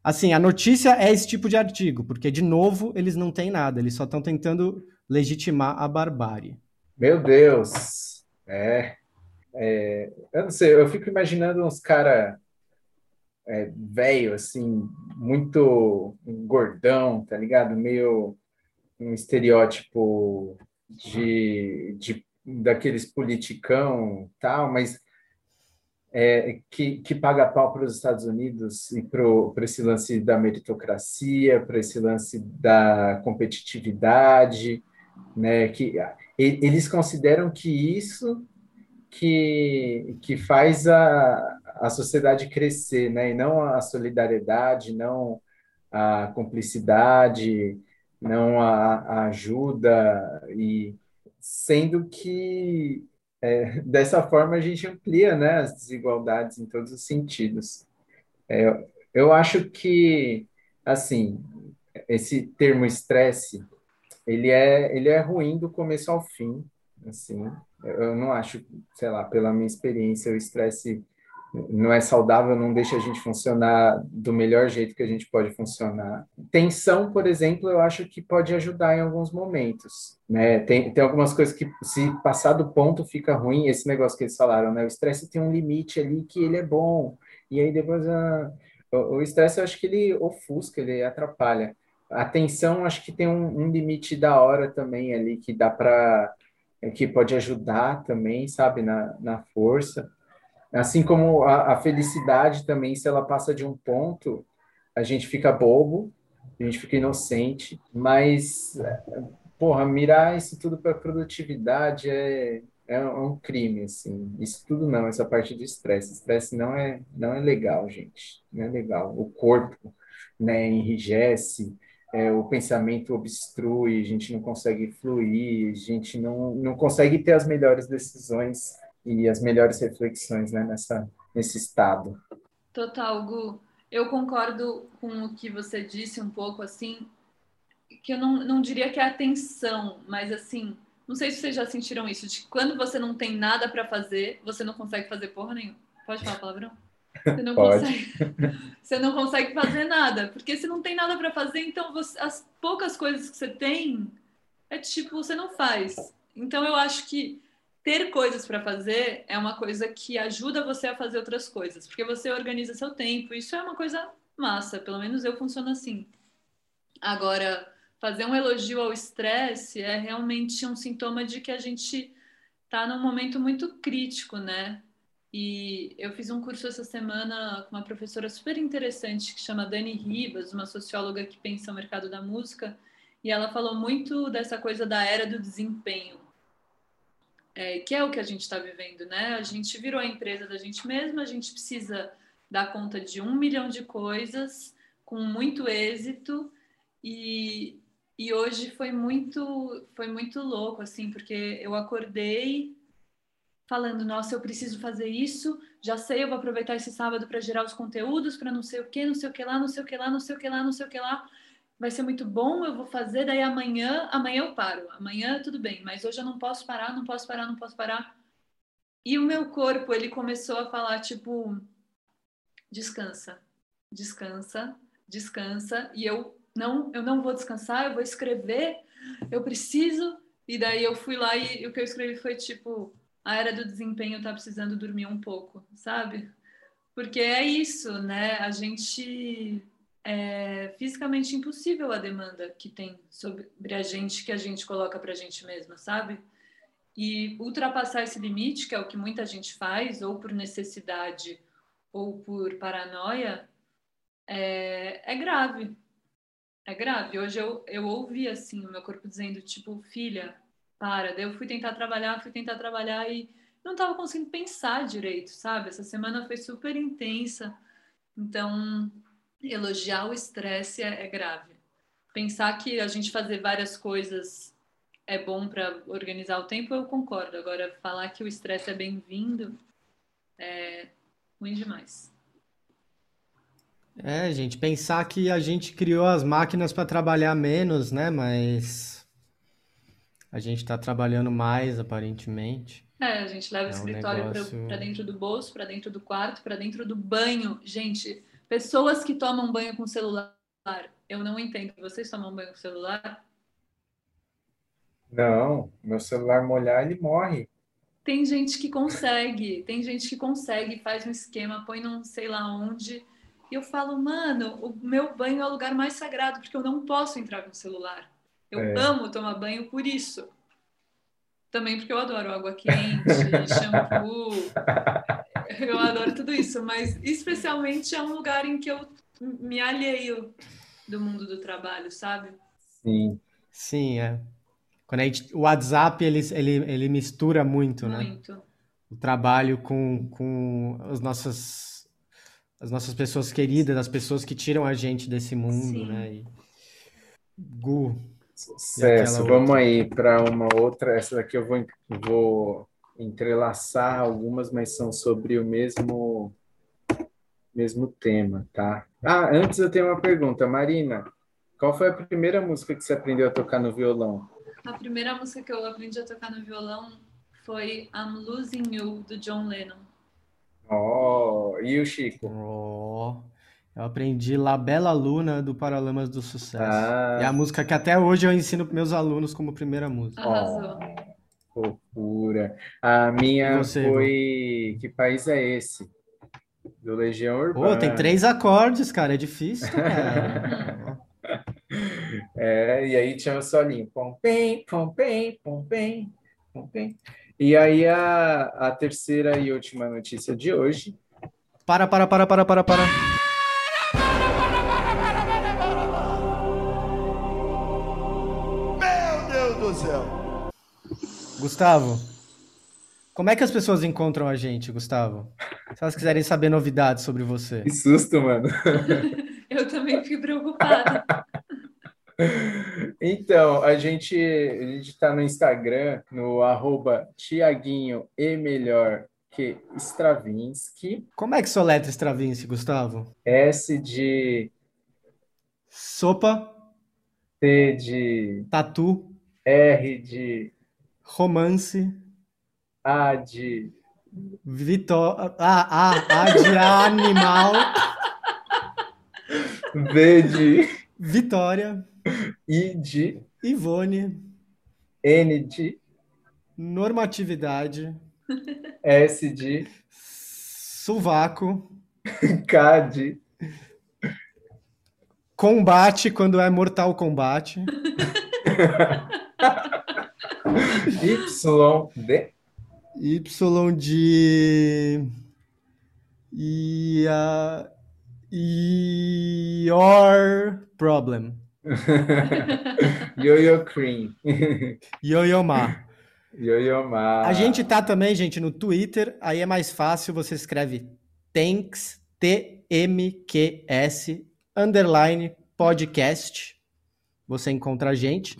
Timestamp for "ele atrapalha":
90.81-91.75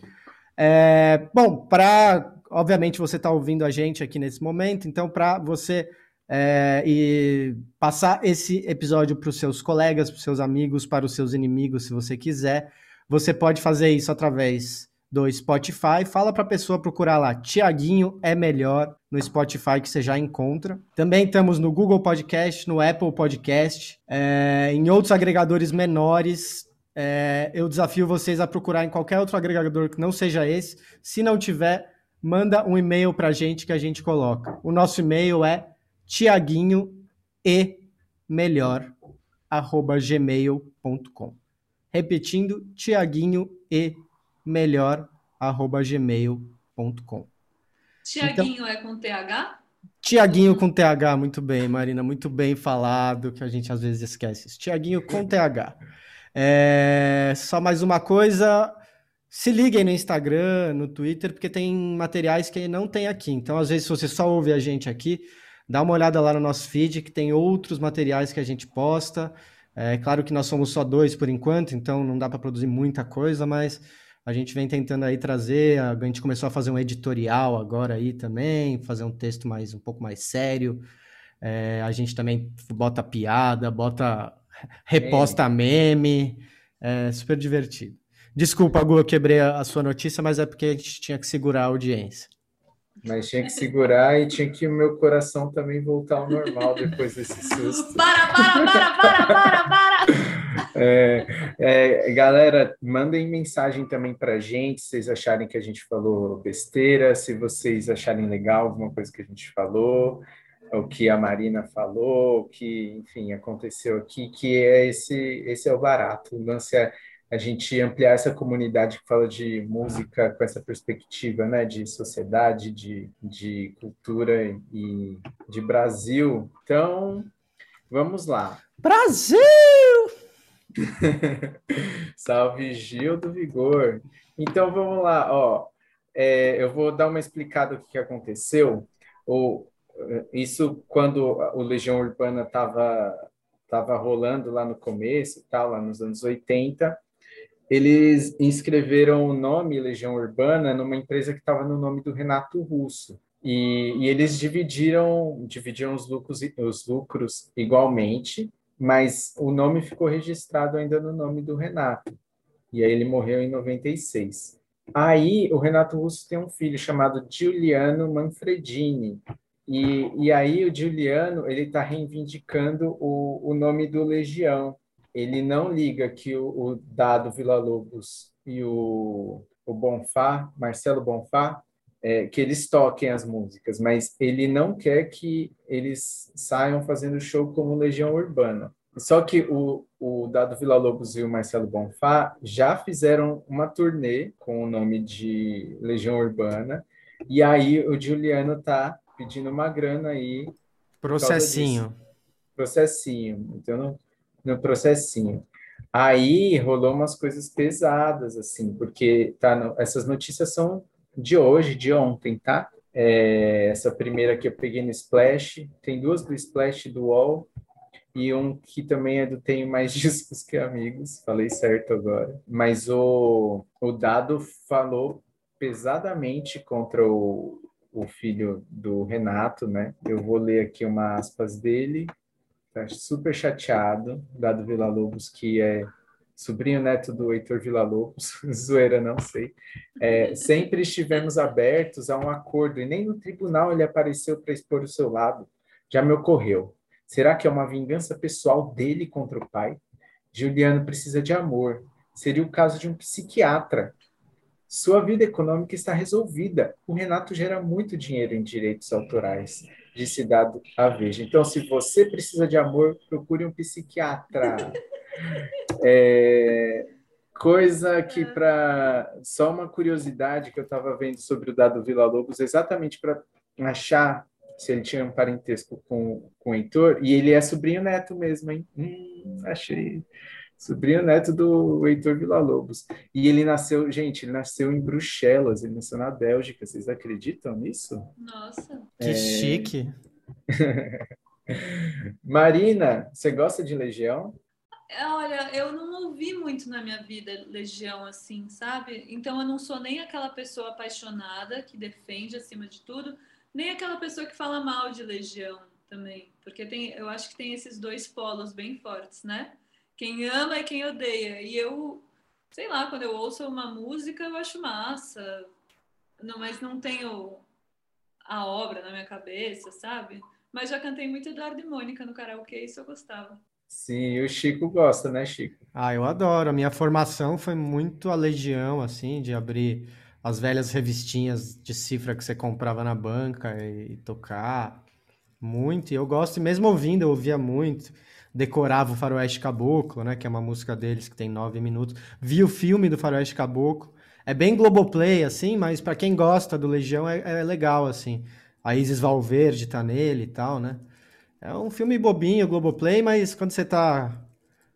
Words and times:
É, 0.62 1.30
bom, 1.34 1.56
para. 1.56 2.36
Obviamente 2.52 3.00
você 3.00 3.16
está 3.16 3.32
ouvindo 3.32 3.64
a 3.64 3.70
gente 3.70 4.04
aqui 4.04 4.18
nesse 4.18 4.42
momento, 4.42 4.88
então 4.88 5.08
para 5.08 5.38
você 5.38 5.88
é, 6.28 6.84
e 6.86 7.56
passar 7.80 8.20
esse 8.24 8.66
episódio 8.68 9.16
para 9.16 9.30
os 9.30 9.38
seus 9.38 9.62
colegas, 9.62 10.10
para 10.10 10.18
os 10.18 10.24
seus 10.24 10.40
amigos, 10.40 10.86
para 10.86 11.06
os 11.06 11.14
seus 11.14 11.34
inimigos, 11.34 11.86
se 11.86 11.94
você 11.94 12.18
quiser, 12.18 12.74
você 13.08 13.34
pode 13.34 13.62
fazer 13.62 13.90
isso 13.92 14.12
através 14.12 14.90
do 15.12 15.32
Spotify. 15.32 16.06
Fala 16.06 16.34
para 16.34 16.44
a 16.44 16.48
pessoa 16.48 16.82
procurar 16.82 17.18
lá, 17.18 17.34
Tiaguinho 17.36 18.20
é 18.22 18.36
melhor 18.36 18.96
no 19.12 19.22
Spotify 19.22 19.80
que 19.82 19.90
você 19.90 20.02
já 20.02 20.18
encontra. 20.18 20.80
Também 20.96 21.26
estamos 21.26 21.58
no 21.58 21.72
Google 21.72 22.02
Podcast, 22.02 22.68
no 22.68 22.82
Apple 22.82 23.12
Podcast, 23.12 24.00
é, 24.08 24.72
em 24.74 24.90
outros 24.90 25.12
agregadores 25.12 25.72
menores. 25.72 26.69
É, 27.02 27.50
eu 27.54 27.70
desafio 27.70 28.06
vocês 28.06 28.42
a 28.42 28.46
procurar 28.46 28.84
em 28.84 28.90
qualquer 28.90 29.22
outro 29.22 29.38
agregador 29.38 29.90
que 29.90 30.02
não 30.02 30.12
seja 30.12 30.46
esse. 30.46 30.78
Se 31.02 31.24
não 31.24 31.38
tiver, 31.38 31.90
manda 32.22 32.68
um 32.68 32.78
e-mail 32.78 33.14
para 33.14 33.30
a 33.30 33.32
gente 33.32 33.66
que 33.66 33.72
a 33.72 33.78
gente 33.78 34.04
coloca. 34.04 34.60
O 34.62 34.70
nosso 34.70 35.00
e-mail 35.00 35.46
é 35.46 35.66
tiaguinho 36.06 36.94
e 37.46 37.80
melhor 38.28 38.92
arroba 39.50 39.98
gmail.com. 39.98 41.38
Repetindo, 41.90 42.68
tiaguinho 42.76 43.50
e 43.72 43.96
melhor 44.46 45.08
arroba 45.40 45.82
gmail.com. 45.82 47.28
Tiaguinho 48.04 48.66
é 48.66 48.76
com 48.76 49.00
TH? 49.00 49.60
Tiaguinho 50.02 50.54
com 50.54 50.70
TH, 50.70 51.16
muito 51.16 51.42
bem, 51.42 51.66
Marina, 51.70 52.04
muito 52.04 52.28
bem 52.30 52.58
falado, 52.58 53.32
que 53.32 53.42
a 53.42 53.48
gente 53.48 53.72
às 53.72 53.82
vezes 53.82 54.02
esquece. 54.02 54.58
Tiaguinho 54.58 55.02
com 55.02 55.26
TH. 55.26 55.78
É, 56.34 57.34
só 57.36 57.60
mais 57.60 57.82
uma 57.82 58.00
coisa, 58.00 58.74
se 59.30 59.52
liguem 59.52 59.84
no 59.84 59.92
Instagram, 59.92 60.74
no 60.74 60.88
Twitter, 60.88 61.34
porque 61.34 61.50
tem 61.50 61.76
materiais 61.76 62.50
que 62.50 62.68
não 62.68 62.88
tem 62.88 63.08
aqui. 63.08 63.32
Então, 63.32 63.58
às 63.58 63.70
vezes, 63.70 63.84
se 63.84 63.90
você 63.90 64.08
só 64.08 64.30
ouve 64.30 64.54
a 64.54 64.60
gente 64.60 64.90
aqui, 64.90 65.20
dá 65.68 65.82
uma 65.82 65.94
olhada 65.94 66.20
lá 66.20 66.34
no 66.34 66.40
nosso 66.40 66.68
feed, 66.70 67.02
que 67.02 67.12
tem 67.12 67.32
outros 67.32 67.78
materiais 67.80 68.34
que 68.34 68.40
a 68.40 68.44
gente 68.44 68.68
posta. 68.68 69.34
É 69.76 69.98
claro 69.98 70.24
que 70.24 70.34
nós 70.34 70.48
somos 70.48 70.72
só 70.72 70.84
dois 70.84 71.16
por 71.16 71.30
enquanto, 71.30 71.74
então 71.76 72.04
não 72.04 72.18
dá 72.18 72.28
para 72.28 72.40
produzir 72.40 72.68
muita 72.68 73.06
coisa, 73.06 73.46
mas 73.46 73.80
a 74.26 74.34
gente 74.34 74.54
vem 74.54 74.68
tentando 74.68 75.06
aí 75.06 75.18
trazer, 75.18 75.80
a 75.80 75.96
gente 76.06 76.22
começou 76.22 76.48
a 76.48 76.50
fazer 76.50 76.72
um 76.72 76.78
editorial 76.78 77.58
agora 77.58 77.94
aí 77.94 78.14
também, 78.14 78.82
fazer 78.84 79.04
um 79.04 79.12
texto 79.12 79.48
mais 79.48 79.74
um 79.74 79.80
pouco 79.80 80.04
mais 80.04 80.24
sério. 80.24 80.82
É, 81.42 81.82
a 81.84 81.92
gente 81.92 82.14
também 82.14 82.52
bota 82.74 83.02
piada, 83.02 83.72
bota 83.72 84.34
reposta 84.86 85.48
meme, 85.48 86.38
é 86.82 87.12
super 87.12 87.38
divertido. 87.38 87.98
Desculpa, 88.36 88.84
Gu, 88.84 89.00
eu 89.00 89.06
quebrei 89.06 89.40
a 89.40 89.64
sua 89.64 89.84
notícia, 89.84 90.24
mas 90.24 90.40
é 90.40 90.46
porque 90.46 90.66
a 90.66 90.72
gente 90.72 91.02
tinha 91.02 91.18
que 91.18 91.28
segurar 91.28 91.64
a 91.64 91.66
audiência. 91.66 92.30
Mas 93.06 93.30
tinha 93.30 93.44
que 93.44 93.50
segurar 93.50 94.20
e 94.20 94.28
tinha 94.28 94.50
que 94.50 94.68
o 94.68 94.72
meu 94.72 94.98
coração 94.98 95.52
também 95.52 95.82
voltar 95.82 96.18
ao 96.18 96.30
normal 96.30 96.76
depois 96.76 97.16
desse 97.16 97.42
susto. 97.48 97.94
Para, 97.96 98.28
para, 98.28 98.66
para, 98.66 98.98
para, 98.98 99.26
para, 99.26 99.70
para! 99.70 100.40
É, 100.76 101.26
é, 101.60 102.12
galera, 102.12 102.76
mandem 102.82 103.28
mensagem 103.28 103.86
também 103.86 104.14
para 104.14 104.40
gente, 104.40 104.82
se 104.82 104.90
vocês 104.90 105.10
acharem 105.10 105.48
que 105.48 105.58
a 105.58 105.62
gente 105.62 105.86
falou 105.88 106.38
besteira, 106.38 107.16
se 107.16 107.34
vocês 107.34 107.90
acharem 107.90 108.28
legal 108.28 108.68
alguma 108.68 108.92
coisa 108.94 109.12
que 109.12 109.22
a 109.22 109.26
gente 109.26 109.52
falou, 109.54 110.22
o 110.74 110.88
que 110.88 111.10
a 111.10 111.18
Marina 111.18 111.64
falou, 111.64 112.42
o 112.42 112.50
que, 112.50 112.98
enfim, 113.00 113.34
aconteceu 113.34 113.98
aqui, 113.98 114.30
que 114.30 114.58
é 114.58 114.88
esse, 114.88 115.16
esse 115.46 115.70
é 115.70 115.74
o 115.74 115.80
barato. 115.80 116.36
O 116.36 116.44
lance 116.44 116.76
é 116.76 116.94
a 117.32 117.38
gente 117.38 117.80
ampliar 117.80 118.14
essa 118.14 118.34
comunidade 118.34 119.00
que 119.00 119.08
fala 119.08 119.28
de 119.28 119.62
música 119.62 120.32
com 120.32 120.44
essa 120.44 120.60
perspectiva, 120.62 121.46
né, 121.46 121.64
de 121.64 121.86
sociedade, 121.86 122.72
de, 122.72 123.10
de 123.22 123.76
cultura 123.80 124.44
e 124.74 125.18
de 125.48 125.62
Brasil. 125.62 126.50
Então, 126.64 127.24
vamos 127.90 128.26
lá. 128.26 128.60
Brasil! 128.78 129.40
Salve 132.18 132.74
Gil 132.74 133.18
do 133.18 133.32
Vigor. 133.32 134.02
Então 134.38 134.72
vamos 134.72 135.04
lá, 135.04 135.32
ó. 135.32 135.68
É, 136.16 136.62
eu 136.62 136.74
vou 136.74 136.92
dar 136.92 137.08
uma 137.08 137.20
explicada 137.20 137.76
do 137.78 137.86
que 137.86 137.98
aconteceu. 137.98 138.88
O, 139.26 139.68
isso 140.32 140.84
quando 140.88 141.38
o 141.54 141.62
Legião 141.62 142.00
Urbana 142.00 142.44
estava 142.44 143.30
tava 143.70 143.96
rolando 143.96 144.50
lá 144.50 144.66
no 144.66 144.76
começo, 144.76 145.46
tal, 145.50 145.70
lá 145.70 145.82
nos 145.82 146.02
anos 146.02 146.24
80, 146.24 146.98
eles 147.70 148.36
inscreveram 148.40 149.28
o 149.28 149.34
nome 149.34 149.80
Legião 149.80 150.16
Urbana 150.16 150.74
numa 150.74 150.96
empresa 150.96 151.34
que 151.34 151.40
estava 151.40 151.64
no 151.64 151.78
nome 151.78 152.02
do 152.02 152.12
Renato 152.12 152.62
Russo. 152.64 153.20
E, 153.44 153.94
e, 154.00 154.10
eles 154.10 154.38
dividiram, 154.38 155.46
dividiram 155.48 155.94
os 155.94 156.10
lucros, 156.10 156.42
os 156.58 156.88
lucros 156.88 157.52
igualmente, 157.56 158.52
mas 158.78 159.34
o 159.38 159.52
nome 159.52 159.82
ficou 159.82 160.08
registrado 160.08 160.78
ainda 160.78 161.00
no 161.00 161.14
nome 161.14 161.42
do 161.42 161.56
Renato. 161.56 162.18
E 162.74 162.84
aí 162.84 162.92
ele 162.92 163.06
morreu 163.06 163.42
em 163.42 163.50
96. 163.50 164.60
Aí 164.94 165.50
o 165.54 165.60
Renato 165.60 165.98
Russo 165.98 166.28
tem 166.28 166.38
um 166.38 166.50
filho 166.50 166.78
chamado 166.78 167.26
Giuliano 167.30 168.12
Manfredini. 168.12 169.22
E, 169.70 170.12
e 170.26 170.32
aí 170.32 170.66
o 170.66 170.76
Giuliano 170.76 171.48
ele 171.48 171.62
está 171.62 171.84
reivindicando 171.84 172.98
o, 173.00 173.52
o 173.52 173.54
nome 173.54 173.86
do 173.86 174.04
Legião. 174.04 174.76
Ele 175.14 175.44
não 175.44 175.72
liga 175.72 176.10
que 176.10 176.36
o, 176.36 176.48
o 176.48 176.76
Dado 176.76 177.32
Vila 177.32 177.58
Lobos 177.58 178.32
e 178.44 178.64
o, 178.64 179.46
o 179.64 179.74
Bonfá, 179.74 180.52
Marcelo 180.58 181.02
Bonfá, 181.02 181.62
é, 182.02 182.26
que 182.26 182.42
eles 182.42 182.68
toquem 182.68 183.10
as 183.10 183.24
músicas, 183.24 183.80
mas 183.80 184.16
ele 184.20 184.48
não 184.48 184.76
quer 184.76 185.04
que 185.06 185.52
eles 185.68 186.32
saiam 186.36 186.82
fazendo 186.82 187.20
show 187.20 187.54
como 187.54 187.76
Legião 187.76 188.16
Urbana. 188.16 188.74
Só 188.98 189.22
que 189.22 189.42
o, 189.42 189.86
o 190.00 190.28
Dado 190.28 190.58
Vila 190.58 190.78
Lobos 190.78 191.16
e 191.16 191.22
o 191.22 191.30
Marcelo 191.30 191.68
Bonfá 191.68 192.36
já 192.42 192.76
fizeram 192.76 193.44
uma 193.48 193.68
turnê 193.68 194.34
com 194.40 194.64
o 194.64 194.70
nome 194.70 195.00
de 195.00 195.78
Legião 195.80 196.18
Urbana, 196.18 196.84
e 197.30 197.44
aí 197.44 197.86
o 197.88 198.00
Juliano 198.00 198.62
tá 198.62 198.98
pedindo 199.20 199.50
uma 199.50 199.68
grana 199.68 200.10
aí. 200.10 200.48
Processinho. 201.02 201.94
Processinho. 202.56 203.54
Então, 203.58 203.78
no, 203.78 204.00
no 204.46 204.62
processinho. 204.62 205.46
Aí 205.92 206.58
rolou 206.58 206.94
umas 206.94 207.16
coisas 207.16 207.50
pesadas, 207.50 208.38
assim, 208.38 208.74
porque 208.74 209.36
tá 209.38 209.56
no, 209.56 209.76
essas 209.78 210.08
notícias 210.08 210.54
são 210.54 210.86
de 211.18 211.38
hoje, 211.38 211.76
de 211.76 211.92
ontem, 211.92 212.38
tá? 212.38 212.70
É, 212.94 213.68
essa 213.68 213.92
primeira 213.92 214.38
que 214.38 214.48
eu 214.48 214.54
peguei 214.54 214.82
no 214.82 214.90
Splash, 214.90 215.68
tem 215.82 216.00
duas 216.00 216.24
do 216.24 216.34
Splash 216.34 216.86
do 216.86 217.08
UOL 217.08 217.48
e 218.16 218.34
um 218.34 218.56
que 218.56 218.84
também 218.84 219.20
é 219.20 219.26
do 219.26 219.42
Tenho 219.42 219.70
Mais 219.70 219.92
Discos 219.94 220.44
que 220.44 220.58
Amigos, 220.58 221.22
falei 221.26 221.50
certo 221.50 221.94
agora. 221.94 222.40
Mas 222.48 222.88
o, 222.88 223.66
o 223.82 223.92
Dado 223.92 224.40
falou 224.68 225.22
pesadamente 225.58 226.60
contra 226.60 227.06
o, 227.06 227.69
o 228.02 228.08
filho 228.08 228.66
do 228.70 229.04
Renato, 229.04 229.68
né? 229.68 229.94
Eu 230.08 230.22
vou 230.22 230.38
ler 230.38 230.66
aqui 230.66 230.86
uma 230.86 231.16
aspas 231.16 231.60
dele. 231.60 232.08
Tá 232.74 232.88
super 232.88 233.34
chateado, 233.34 234.24
Dado 234.38 234.66
Vila 234.66 234.88
Lobos, 234.88 235.30
que 235.30 235.60
é 235.60 235.86
sobrinho 236.40 236.82
neto 236.82 237.12
do 237.12 237.34
Heitor 237.34 237.60
Villa-Lobos, 237.60 238.40
zoeira, 238.54 239.02
não 239.02 239.20
sei, 239.20 239.54
é, 240.00 240.34
sempre 240.36 240.84
estivemos 240.84 241.38
abertos 241.38 242.10
a 242.10 242.18
um 242.18 242.30
acordo 242.30 242.80
e 242.80 242.86
nem 242.86 243.06
no 243.06 243.20
tribunal 243.20 243.74
ele 243.74 243.84
apareceu 243.84 244.40
para 244.40 244.54
expor 244.54 244.82
o 244.82 244.88
seu 244.88 245.10
lado. 245.10 245.46
Já 245.92 246.02
me 246.02 246.14
ocorreu. 246.14 246.74
Será 247.06 247.36
que 247.36 247.46
é 247.46 247.50
uma 247.52 247.68
vingança 247.68 248.18
pessoal 248.18 248.74
dele 248.74 249.06
contra 249.06 249.38
o 249.38 249.50
pai? 249.50 249.78
Juliano 250.32 250.86
precisa 250.86 251.22
de 251.22 251.34
amor. 251.34 251.84
Seria 252.16 252.44
o 252.44 252.50
caso 252.50 252.80
de 252.80 252.88
um 252.88 252.94
psiquiatra. 252.94 253.94
Sua 254.70 255.02
vida 255.04 255.24
econômica 255.24 255.74
está 255.74 255.94
resolvida. 255.94 256.76
O 256.86 256.94
Renato 256.94 257.34
gera 257.34 257.60
muito 257.60 257.98
dinheiro 257.98 258.36
em 258.36 258.44
direitos 258.44 258.94
autorais, 258.94 259.68
disse 259.96 260.24
dado 260.24 260.62
a 260.78 260.90
Veja. 260.90 261.24
Então, 261.24 261.44
se 261.44 261.68
você 261.68 262.06
precisa 262.06 262.48
de 262.48 262.56
amor, 262.56 262.96
procure 263.10 263.44
um 263.44 263.52
psiquiatra. 263.52 264.72
É, 265.82 266.88
coisa 267.38 268.02
que 268.02 268.26
para 268.26 269.14
só 269.24 269.52
uma 269.52 269.68
curiosidade 269.68 270.52
que 270.52 270.60
eu 270.60 270.64
estava 270.64 270.96
vendo 270.98 271.20
sobre 271.20 271.52
o 271.52 271.56
dado 271.56 271.84
Vila 271.84 272.06
Lobos, 272.06 272.40
exatamente 272.40 273.00
para 273.00 273.22
achar 273.60 274.26
se 274.58 274.74
ele 274.74 274.82
tinha 274.82 275.06
um 275.06 275.12
parentesco 275.12 275.82
com, 275.88 276.30
com 276.38 276.52
o 276.52 276.56
Heitor, 276.56 277.00
e 277.02 277.14
ele 277.14 277.32
é 277.32 277.40
sobrinho 277.40 277.82
neto 277.82 278.14
mesmo, 278.16 278.52
hein? 278.52 278.68
Hum, 278.78 279.42
achei. 279.46 280.04
Sobrinho 280.60 281.02
neto 281.02 281.32
do 281.32 281.88
Heitor 281.88 282.20
Villa-Lobos. 282.20 282.86
E 283.16 283.30
ele 283.30 283.46
nasceu, 283.46 283.90
gente, 283.90 284.26
ele 284.26 284.34
nasceu 284.34 284.74
em 284.74 284.82
Bruxelas, 284.82 285.64
ele 285.64 285.76
nasceu 285.76 285.98
na 285.98 286.12
Bélgica. 286.12 286.66
Vocês 286.66 286.90
acreditam 286.90 287.56
nisso? 287.56 288.06
Nossa. 288.18 288.82
Que 289.00 289.12
é... 289.12 289.16
chique. 289.16 289.90
Marina, 292.22 293.10
você 293.14 293.32
gosta 293.32 293.64
de 293.64 293.74
Legião? 293.74 294.38
Olha, 295.02 295.56
eu 295.56 295.72
não 295.72 296.08
ouvi 296.08 296.34
muito 296.34 296.70
na 296.70 296.84
minha 296.84 297.02
vida 297.04 297.46
Legião 297.48 298.06
assim, 298.06 298.50
sabe? 298.50 299.06
Então 299.08 299.40
eu 299.40 299.48
não 299.48 299.58
sou 299.58 299.80
nem 299.80 300.02
aquela 300.02 300.28
pessoa 300.28 300.72
apaixonada 300.72 301.62
que 301.62 301.78
defende 301.78 302.36
acima 302.36 302.68
de 302.68 302.82
tudo, 302.82 303.18
nem 303.54 303.70
aquela 303.70 303.96
pessoa 303.96 304.28
que 304.28 304.36
fala 304.36 304.60
mal 304.60 304.92
de 304.92 305.04
Legião 305.04 305.62
também, 305.90 306.34
porque 306.44 306.66
tem, 306.66 306.92
eu 306.92 307.08
acho 307.08 307.30
que 307.30 307.38
tem 307.38 307.54
esses 307.54 307.80
dois 307.80 308.08
polos 308.08 308.52
bem 308.52 308.78
fortes, 308.78 309.24
né? 309.24 309.54
Quem 310.00 310.24
ama 310.30 310.58
e 310.58 310.64
quem 310.64 310.86
odeia. 310.86 311.42
E 311.42 311.58
eu, 311.58 312.02
sei 312.52 312.70
lá, 312.70 312.90
quando 312.90 313.02
eu 313.02 313.14
ouço 313.14 313.46
uma 313.46 313.70
música, 313.70 314.24
eu 314.24 314.38
acho 314.38 314.62
massa, 314.62 315.46
não, 316.24 316.40
mas 316.40 316.62
não 316.62 316.80
tenho 316.80 317.36
a 318.24 318.46
obra 318.46 318.82
na 318.82 318.92
minha 318.92 319.04
cabeça, 319.04 319.74
sabe? 319.74 320.22
Mas 320.54 320.70
já 320.70 320.80
cantei 320.80 321.06
muito 321.06 321.28
Eduardo 321.28 321.60
e 321.60 321.66
Mônica 321.66 322.06
no 322.06 322.14
karaokê, 322.14 322.64
isso 322.64 322.80
eu 322.80 322.86
gostava. 322.86 323.38
Sim, 323.68 324.22
o 324.22 324.30
Chico 324.30 324.70
gosta, 324.70 325.12
né, 325.12 325.26
Chico? 325.26 325.58
Ah, 325.74 325.94
eu 325.94 326.06
adoro. 326.06 326.50
A 326.50 326.54
minha 326.54 326.72
formação 326.72 327.38
foi 327.38 327.54
muito 327.54 328.10
a 328.10 328.16
legião, 328.16 328.80
assim, 328.80 329.22
de 329.22 329.34
abrir 329.34 329.90
as 330.24 330.40
velhas 330.40 330.72
revistinhas 330.72 331.62
de 331.62 331.74
cifra 331.74 332.16
que 332.16 332.24
você 332.24 332.34
comprava 332.34 332.86
na 332.86 332.96
banca 332.96 333.62
e, 333.62 333.96
e 333.96 333.98
tocar. 333.98 334.82
Muito. 335.42 335.92
E 335.92 335.96
eu 335.96 336.06
gosto, 336.06 336.38
e 336.38 336.40
mesmo 336.40 336.70
ouvindo, 336.70 337.02
eu 337.02 337.10
ouvia 337.10 337.38
muito. 337.38 337.92
Decorava 338.40 338.94
o 338.94 338.96
Faroeste 338.96 339.38
Caboclo, 339.38 340.02
né, 340.02 340.16
que 340.16 340.26
é 340.26 340.30
uma 340.30 340.40
música 340.40 340.74
deles 340.74 341.10
que 341.10 341.16
tem 341.18 341.28
nove 341.28 341.60
minutos. 341.60 341.94
Vi 342.22 342.42
o 342.42 342.48
filme 342.48 342.88
do 342.88 342.98
Faroeste 342.98 343.36
Caboclo. 343.36 343.94
É 344.26 344.34
bem 344.34 344.56
Globoplay, 344.56 345.26
assim, 345.26 345.58
mas 345.58 345.82
para 345.82 345.94
quem 345.94 346.16
gosta 346.16 346.58
do 346.58 346.66
Legião 346.66 347.08
é, 347.08 347.20
é 347.20 347.44
legal, 347.44 347.86
assim. 347.86 348.24
A 348.64 348.78
Isis 348.78 348.98
Valverde 348.98 349.68
tá 349.68 349.84
nele 349.84 350.24
e 350.24 350.28
tal, 350.28 350.58
né? 350.58 350.80
É 351.42 351.54
um 351.54 351.70
filme 351.70 351.98
bobinho, 351.98 352.48
Globoplay, 352.48 353.02
mas 353.02 353.36
quando 353.36 353.52
você 353.52 353.66
tá 353.66 354.10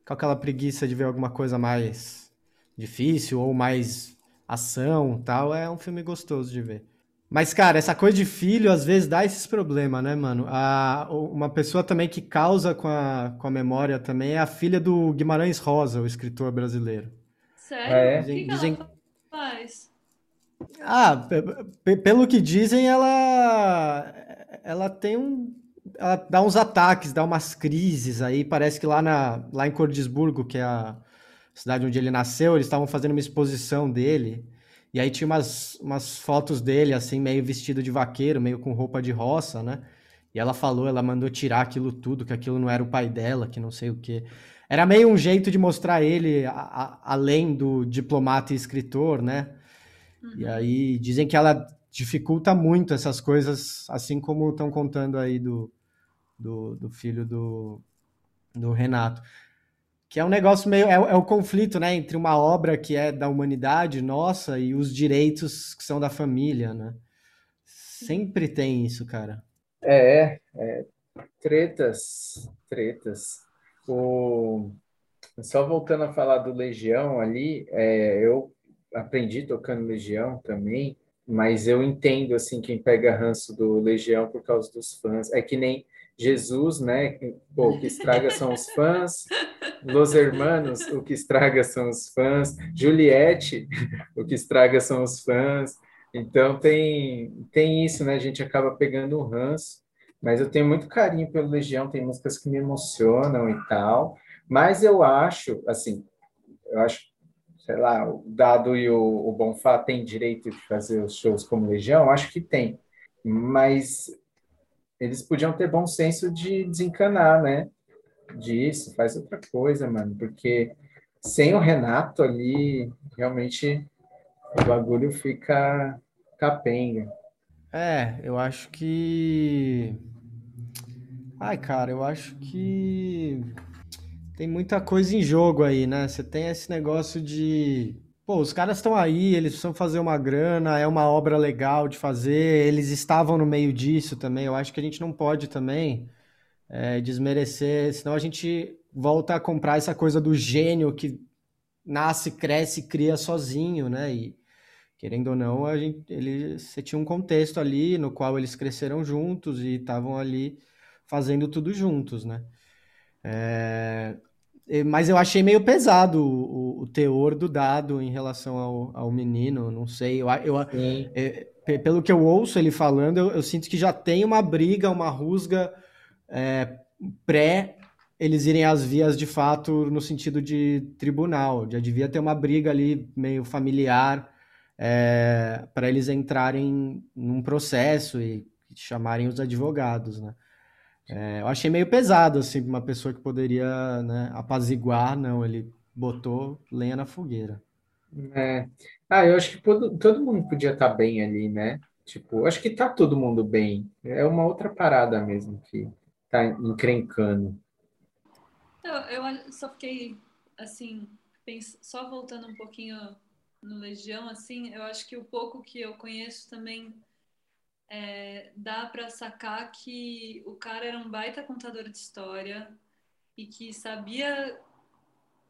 com 0.05 0.13
aquela 0.13 0.35
preguiça 0.35 0.85
de 0.85 0.93
ver 0.93 1.05
alguma 1.05 1.29
coisa 1.29 1.57
mais 1.57 2.29
difícil 2.77 3.39
ou 3.39 3.53
mais 3.53 4.17
ação 4.45 5.21
tal, 5.23 5.55
é 5.55 5.69
um 5.69 5.77
filme 5.77 6.03
gostoso 6.03 6.51
de 6.51 6.61
ver. 6.61 6.92
Mas, 7.33 7.51
cara, 7.51 7.79
essa 7.79 7.95
coisa 7.95 8.15
de 8.15 8.25
filho 8.25 8.71
às 8.71 8.85
vezes 8.85 9.07
dá 9.09 9.25
esses 9.25 9.47
problemas, 9.47 10.03
né, 10.03 10.13
mano? 10.13 10.45
A, 10.47 11.07
uma 11.09 11.49
pessoa 11.49 11.83
também 11.83 12.07
que 12.07 12.21
causa 12.21 12.75
com 12.75 12.87
a, 12.87 13.33
com 13.39 13.47
a 13.47 13.49
memória 13.49 13.97
também 13.97 14.33
é 14.33 14.37
a 14.37 14.45
filha 14.45 14.79
do 14.79 15.11
Guimarães 15.13 15.57
Rosa, 15.57 15.99
o 15.99 16.05
escritor 16.05 16.51
brasileiro. 16.51 17.11
Sério? 17.55 17.91
É. 17.91 18.21
O 18.21 18.25
que, 18.25 18.35
que 18.35 18.47
dizem... 18.51 18.75
ela 18.75 18.91
faz? 19.31 19.91
Ah, 20.79 21.27
pelo 22.03 22.27
que 22.27 22.39
dizem, 22.39 22.87
ela 22.87 24.13
ela 24.63 24.87
tem 24.87 25.17
um 25.17 25.51
ela 25.97 26.27
dá 26.29 26.39
uns 26.39 26.55
ataques, 26.55 27.13
dá 27.13 27.23
umas 27.23 27.55
crises 27.55 28.21
aí. 28.21 28.45
Parece 28.45 28.79
que 28.79 28.85
lá, 28.85 29.01
na, 29.01 29.43
lá 29.51 29.67
em 29.67 29.71
Cordisburgo, 29.71 30.45
que 30.45 30.59
é 30.59 30.63
a 30.63 30.95
cidade 31.51 31.83
onde 31.83 31.97
ele 31.97 32.11
nasceu, 32.11 32.53
eles 32.53 32.67
estavam 32.67 32.85
fazendo 32.85 33.11
uma 33.11 33.19
exposição 33.19 33.89
dele. 33.89 34.45
E 34.93 34.99
aí 34.99 35.09
tinha 35.09 35.25
umas, 35.25 35.75
umas 35.81 36.19
fotos 36.19 36.61
dele, 36.61 36.93
assim, 36.93 37.19
meio 37.19 37.43
vestido 37.43 37.81
de 37.81 37.89
vaqueiro, 37.89 38.39
meio 38.39 38.59
com 38.59 38.73
roupa 38.73 39.01
de 39.01 39.11
roça, 39.11 39.63
né? 39.63 39.81
E 40.33 40.39
ela 40.39 40.53
falou, 40.53 40.87
ela 40.87 41.01
mandou 41.01 41.29
tirar 41.29 41.61
aquilo 41.61 41.91
tudo, 41.91 42.25
que 42.25 42.33
aquilo 42.33 42.59
não 42.59 42.69
era 42.69 42.83
o 42.83 42.87
pai 42.87 43.09
dela, 43.09 43.47
que 43.47 43.59
não 43.59 43.71
sei 43.71 43.89
o 43.89 43.95
quê. 43.95 44.23
Era 44.69 44.85
meio 44.85 45.09
um 45.09 45.17
jeito 45.17 45.49
de 45.49 45.57
mostrar 45.57 46.03
ele 46.03 46.45
a, 46.45 46.51
a, 46.51 46.99
além 47.13 47.55
do 47.55 47.85
diplomata 47.85 48.53
e 48.53 48.55
escritor, 48.55 49.21
né? 49.21 49.55
Uhum. 50.21 50.33
E 50.37 50.47
aí 50.47 50.99
dizem 50.99 51.27
que 51.27 51.35
ela 51.35 51.67
dificulta 51.91 52.55
muito 52.55 52.93
essas 52.93 53.19
coisas, 53.19 53.85
assim 53.89 54.19
como 54.19 54.49
estão 54.49 54.71
contando 54.71 55.17
aí 55.17 55.37
do, 55.39 55.71
do, 56.37 56.75
do 56.75 56.89
filho 56.89 57.25
do, 57.25 57.81
do 58.55 58.71
Renato 58.71 59.21
que 60.13 60.19
é 60.19 60.23
um 60.23 60.29
negócio 60.29 60.69
meio. 60.69 60.85
É, 60.85 60.93
é, 60.93 61.15
o 61.15 61.25
conflito, 61.25 61.79
né? 61.79 61.95
Entre 61.95 62.15
uma 62.15 62.37
obra 62.37 62.77
que 62.77 62.95
é 62.95 63.11
da 63.11 63.27
humanidade 63.27 63.99
nossa 63.99 64.59
e 64.59 64.75
os 64.75 64.93
direitos 64.93 65.73
que 65.73 65.83
são 65.83 65.99
da 65.99 66.07
família, 66.07 66.71
né? 66.71 66.93
Sempre 67.65 68.47
tem 68.47 68.85
isso, 68.85 69.07
cara. 69.07 69.41
É, 69.81 70.39
é 70.55 70.85
tretas, 71.41 72.47
tretas. 72.69 73.39
O... 73.87 74.69
Só 75.41 75.67
voltando 75.67 76.03
a 76.03 76.13
falar 76.13 76.37
do 76.37 76.53
Legião 76.53 77.19
ali, 77.19 77.65
é, 77.71 78.23
eu 78.23 78.53
aprendi 78.93 79.47
tocando 79.47 79.87
Legião 79.87 80.37
também, 80.43 80.95
mas 81.27 81.67
eu 81.67 81.81
entendo 81.81 82.35
assim 82.35 82.61
quem 82.61 82.77
pega 82.77 83.17
ranço 83.17 83.55
do 83.55 83.79
Legião 83.79 84.27
por 84.27 84.43
causa 84.43 84.71
dos 84.71 84.93
fãs. 84.93 85.33
É 85.33 85.41
que 85.41 85.57
nem 85.57 85.87
Jesus, 86.15 86.79
né? 86.79 87.17
Pô, 87.55 87.69
o 87.69 87.79
que 87.79 87.87
estraga 87.87 88.29
são 88.29 88.53
os 88.53 88.69
fãs. 88.69 89.25
Los 89.85 90.13
Hermanos, 90.13 90.81
o 90.87 91.01
que 91.01 91.13
estraga 91.13 91.63
são 91.63 91.89
os 91.89 92.09
fãs. 92.09 92.55
Juliette, 92.75 93.67
o 94.15 94.25
que 94.25 94.35
estraga 94.35 94.79
são 94.79 95.03
os 95.03 95.21
fãs. 95.21 95.75
Então 96.13 96.59
tem 96.59 97.47
tem 97.51 97.85
isso, 97.85 98.03
né? 98.03 98.15
A 98.15 98.19
gente 98.19 98.43
acaba 98.43 98.75
pegando 98.75 99.19
um 99.19 99.27
ranço. 99.27 99.83
Mas 100.21 100.39
eu 100.39 100.49
tenho 100.49 100.65
muito 100.65 100.87
carinho 100.87 101.29
pelo 101.29 101.49
Legião, 101.49 101.89
tem 101.89 102.05
músicas 102.05 102.37
que 102.37 102.49
me 102.49 102.57
emocionam 102.57 103.49
e 103.49 103.67
tal. 103.67 104.17
Mas 104.47 104.81
eu 104.81 105.03
acho, 105.03 105.61
assim, 105.67 106.05
eu 106.67 106.79
acho, 106.79 107.01
sei 107.65 107.75
lá, 107.75 108.09
o 108.09 108.23
Dado 108.25 108.75
e 108.77 108.89
o, 108.89 109.27
o 109.27 109.31
Bonfá 109.33 109.77
têm 109.77 110.05
direito 110.05 110.49
de 110.49 110.57
fazer 110.65 111.03
os 111.03 111.17
shows 111.17 111.43
como 111.43 111.69
Legião? 111.69 112.09
Acho 112.09 112.31
que 112.31 112.39
tem. 112.39 112.79
Mas 113.21 114.07
eles 114.97 115.21
podiam 115.21 115.51
ter 115.51 115.69
bom 115.69 115.85
senso 115.85 116.31
de 116.31 116.63
desencanar, 116.63 117.41
né? 117.41 117.69
Disso, 118.35 118.93
faz 118.95 119.15
outra 119.15 119.39
coisa, 119.51 119.89
mano, 119.89 120.15
porque 120.15 120.75
sem 121.21 121.53
o 121.53 121.59
Renato 121.59 122.23
ali, 122.23 122.91
realmente 123.17 123.85
o 124.59 124.65
bagulho 124.65 125.11
fica 125.11 125.99
capenga. 126.39 127.11
É, 127.71 128.19
eu 128.23 128.37
acho 128.37 128.69
que. 128.69 129.95
Ai, 131.39 131.57
cara, 131.57 131.91
eu 131.91 132.03
acho 132.03 132.35
que 132.35 133.41
tem 134.37 134.47
muita 134.47 134.79
coisa 134.79 135.15
em 135.15 135.21
jogo 135.21 135.63
aí, 135.63 135.85
né? 135.85 136.07
Você 136.07 136.23
tem 136.23 136.47
esse 136.47 136.69
negócio 136.69 137.21
de 137.21 137.95
Pô, 138.25 138.37
os 138.37 138.53
caras 138.53 138.77
estão 138.77 138.95
aí, 138.95 139.35
eles 139.35 139.51
precisam 139.51 139.73
fazer 139.73 139.99
uma 139.99 140.17
grana, 140.17 140.79
é 140.79 140.87
uma 140.87 141.05
obra 141.09 141.37
legal 141.37 141.89
de 141.89 141.97
fazer, 141.97 142.65
eles 142.67 142.87
estavam 142.87 143.37
no 143.37 143.45
meio 143.45 143.73
disso 143.73 144.15
também. 144.15 144.45
Eu 144.45 144.55
acho 144.55 144.71
que 144.73 144.79
a 144.79 144.83
gente 144.83 145.01
não 145.01 145.11
pode 145.11 145.49
também 145.49 146.09
é, 146.75 146.99
desmerecer, 146.99 147.93
senão 147.93 148.15
a 148.15 148.19
gente 148.19 148.75
volta 148.91 149.35
a 149.35 149.39
comprar 149.39 149.77
essa 149.77 149.93
coisa 149.93 150.19
do 150.19 150.33
gênio 150.33 150.91
que 150.91 151.21
nasce, 151.85 152.31
cresce, 152.31 152.87
cria 152.87 153.15
sozinho, 153.15 153.87
né? 153.87 154.11
E 154.11 154.35
querendo 154.97 155.27
ou 155.27 155.35
não, 155.35 155.67
a 155.67 155.77
gente, 155.77 156.11
ele, 156.11 156.57
você 156.57 156.81
tinha 156.81 156.97
um 156.97 157.05
contexto 157.05 157.59
ali 157.59 157.99
no 157.99 158.09
qual 158.09 158.39
eles 158.39 158.55
cresceram 158.55 159.05
juntos 159.05 159.59
e 159.61 159.75
estavam 159.75 160.17
ali 160.17 160.57
fazendo 161.05 161.47
tudo 161.47 161.71
juntos, 161.71 162.25
né? 162.25 162.43
É, 163.23 164.15
mas 164.83 165.09
eu 165.09 165.17
achei 165.17 165.43
meio 165.43 165.63
pesado 165.63 166.25
o, 166.25 166.81
o, 166.81 166.87
teor 166.87 167.35
do 167.35 167.47
dado 167.47 168.01
em 168.01 168.09
relação 168.09 168.57
ao, 168.57 168.97
ao 168.97 169.11
menino, 169.11 169.69
não 169.69 169.85
sei. 169.85 170.23
Eu, 170.23 170.27
eu, 170.43 170.59
é, 170.59 171.77
pelo 171.77 172.01
que 172.01 172.11
eu 172.11 172.25
ouço 172.25 172.57
ele 172.57 172.71
falando, 172.71 173.19
eu, 173.19 173.31
eu, 173.31 173.43
sinto 173.43 173.69
que 173.69 173.77
já 173.77 173.93
tem 173.93 174.25
uma 174.25 174.41
briga, 174.41 174.89
uma 174.89 175.09
rusga 175.09 175.71
é, 176.33 176.79
pré 177.25 177.77
eles 178.19 178.45
irem 178.45 178.63
às 178.63 178.83
vias 178.83 179.17
de 179.17 179.25
fato 179.25 179.85
no 179.91 179.99
sentido 179.99 180.41
de 180.41 180.81
tribunal. 180.97 181.69
Já 181.69 181.79
devia 181.79 182.07
ter 182.07 182.19
uma 182.19 182.33
briga 182.33 182.71
ali 182.71 183.11
meio 183.15 183.43
familiar 183.43 184.31
é, 184.77 185.67
para 185.73 185.89
eles 185.89 186.07
entrarem 186.07 187.03
num 187.15 187.41
processo 187.41 188.21
e 188.21 188.47
chamarem 188.75 189.27
os 189.27 189.39
advogados, 189.39 190.21
né? 190.21 190.33
É, 191.09 191.41
eu 191.41 191.47
achei 191.47 191.69
meio 191.69 191.89
pesado, 191.89 192.39
assim, 192.39 192.61
uma 192.61 192.81
pessoa 192.81 193.13
que 193.13 193.19
poderia 193.19 194.01
né, 194.03 194.31
apaziguar, 194.33 195.17
não, 195.17 195.43
ele 195.43 195.69
botou 195.93 196.61
lenha 196.71 196.95
na 196.95 197.05
fogueira. 197.05 197.61
É. 198.33 198.69
Ah, 199.09 199.25
eu 199.25 199.35
acho 199.35 199.57
que 199.57 199.61
todo, 199.61 200.23
mundo 200.23 200.47
podia 200.47 200.71
estar 200.71 200.89
tá 200.89 200.95
bem 200.95 201.21
ali, 201.21 201.49
né? 201.49 201.79
Tipo, 202.05 202.45
acho 202.45 202.61
que 202.61 202.69
tá 202.69 202.87
todo 202.87 203.17
mundo 203.17 203.43
bem. 203.43 203.91
É 204.01 204.23
uma 204.23 204.45
outra 204.45 204.69
parada 204.69 205.19
mesmo 205.19 205.61
que 205.69 205.91
tá 206.33 206.45
encrencando. 206.45 207.55
Eu, 208.83 208.93
eu 208.93 209.51
só 209.53 209.69
fiquei, 209.69 210.17
assim, 210.57 211.07
só 211.79 212.09
voltando 212.09 212.47
um 212.47 212.55
pouquinho 212.55 213.15
no 213.61 213.77
Legião, 213.77 214.27
assim, 214.27 214.73
eu 214.73 214.81
acho 214.83 215.07
que 215.07 215.15
o 215.15 215.23
pouco 215.23 215.61
que 215.61 215.79
eu 215.79 215.93
conheço 215.93 216.49
também 216.49 216.93
é, 217.87 218.51
dá 218.55 218.87
para 218.87 219.11
sacar 219.11 219.71
que 219.71 220.41
o 220.47 220.55
cara 220.55 220.85
era 220.85 220.97
um 220.97 221.09
baita 221.09 221.43
contador 221.43 221.83
de 221.83 221.97
história 221.97 222.67
e 223.37 223.45
que 223.45 223.71
sabia 223.71 224.59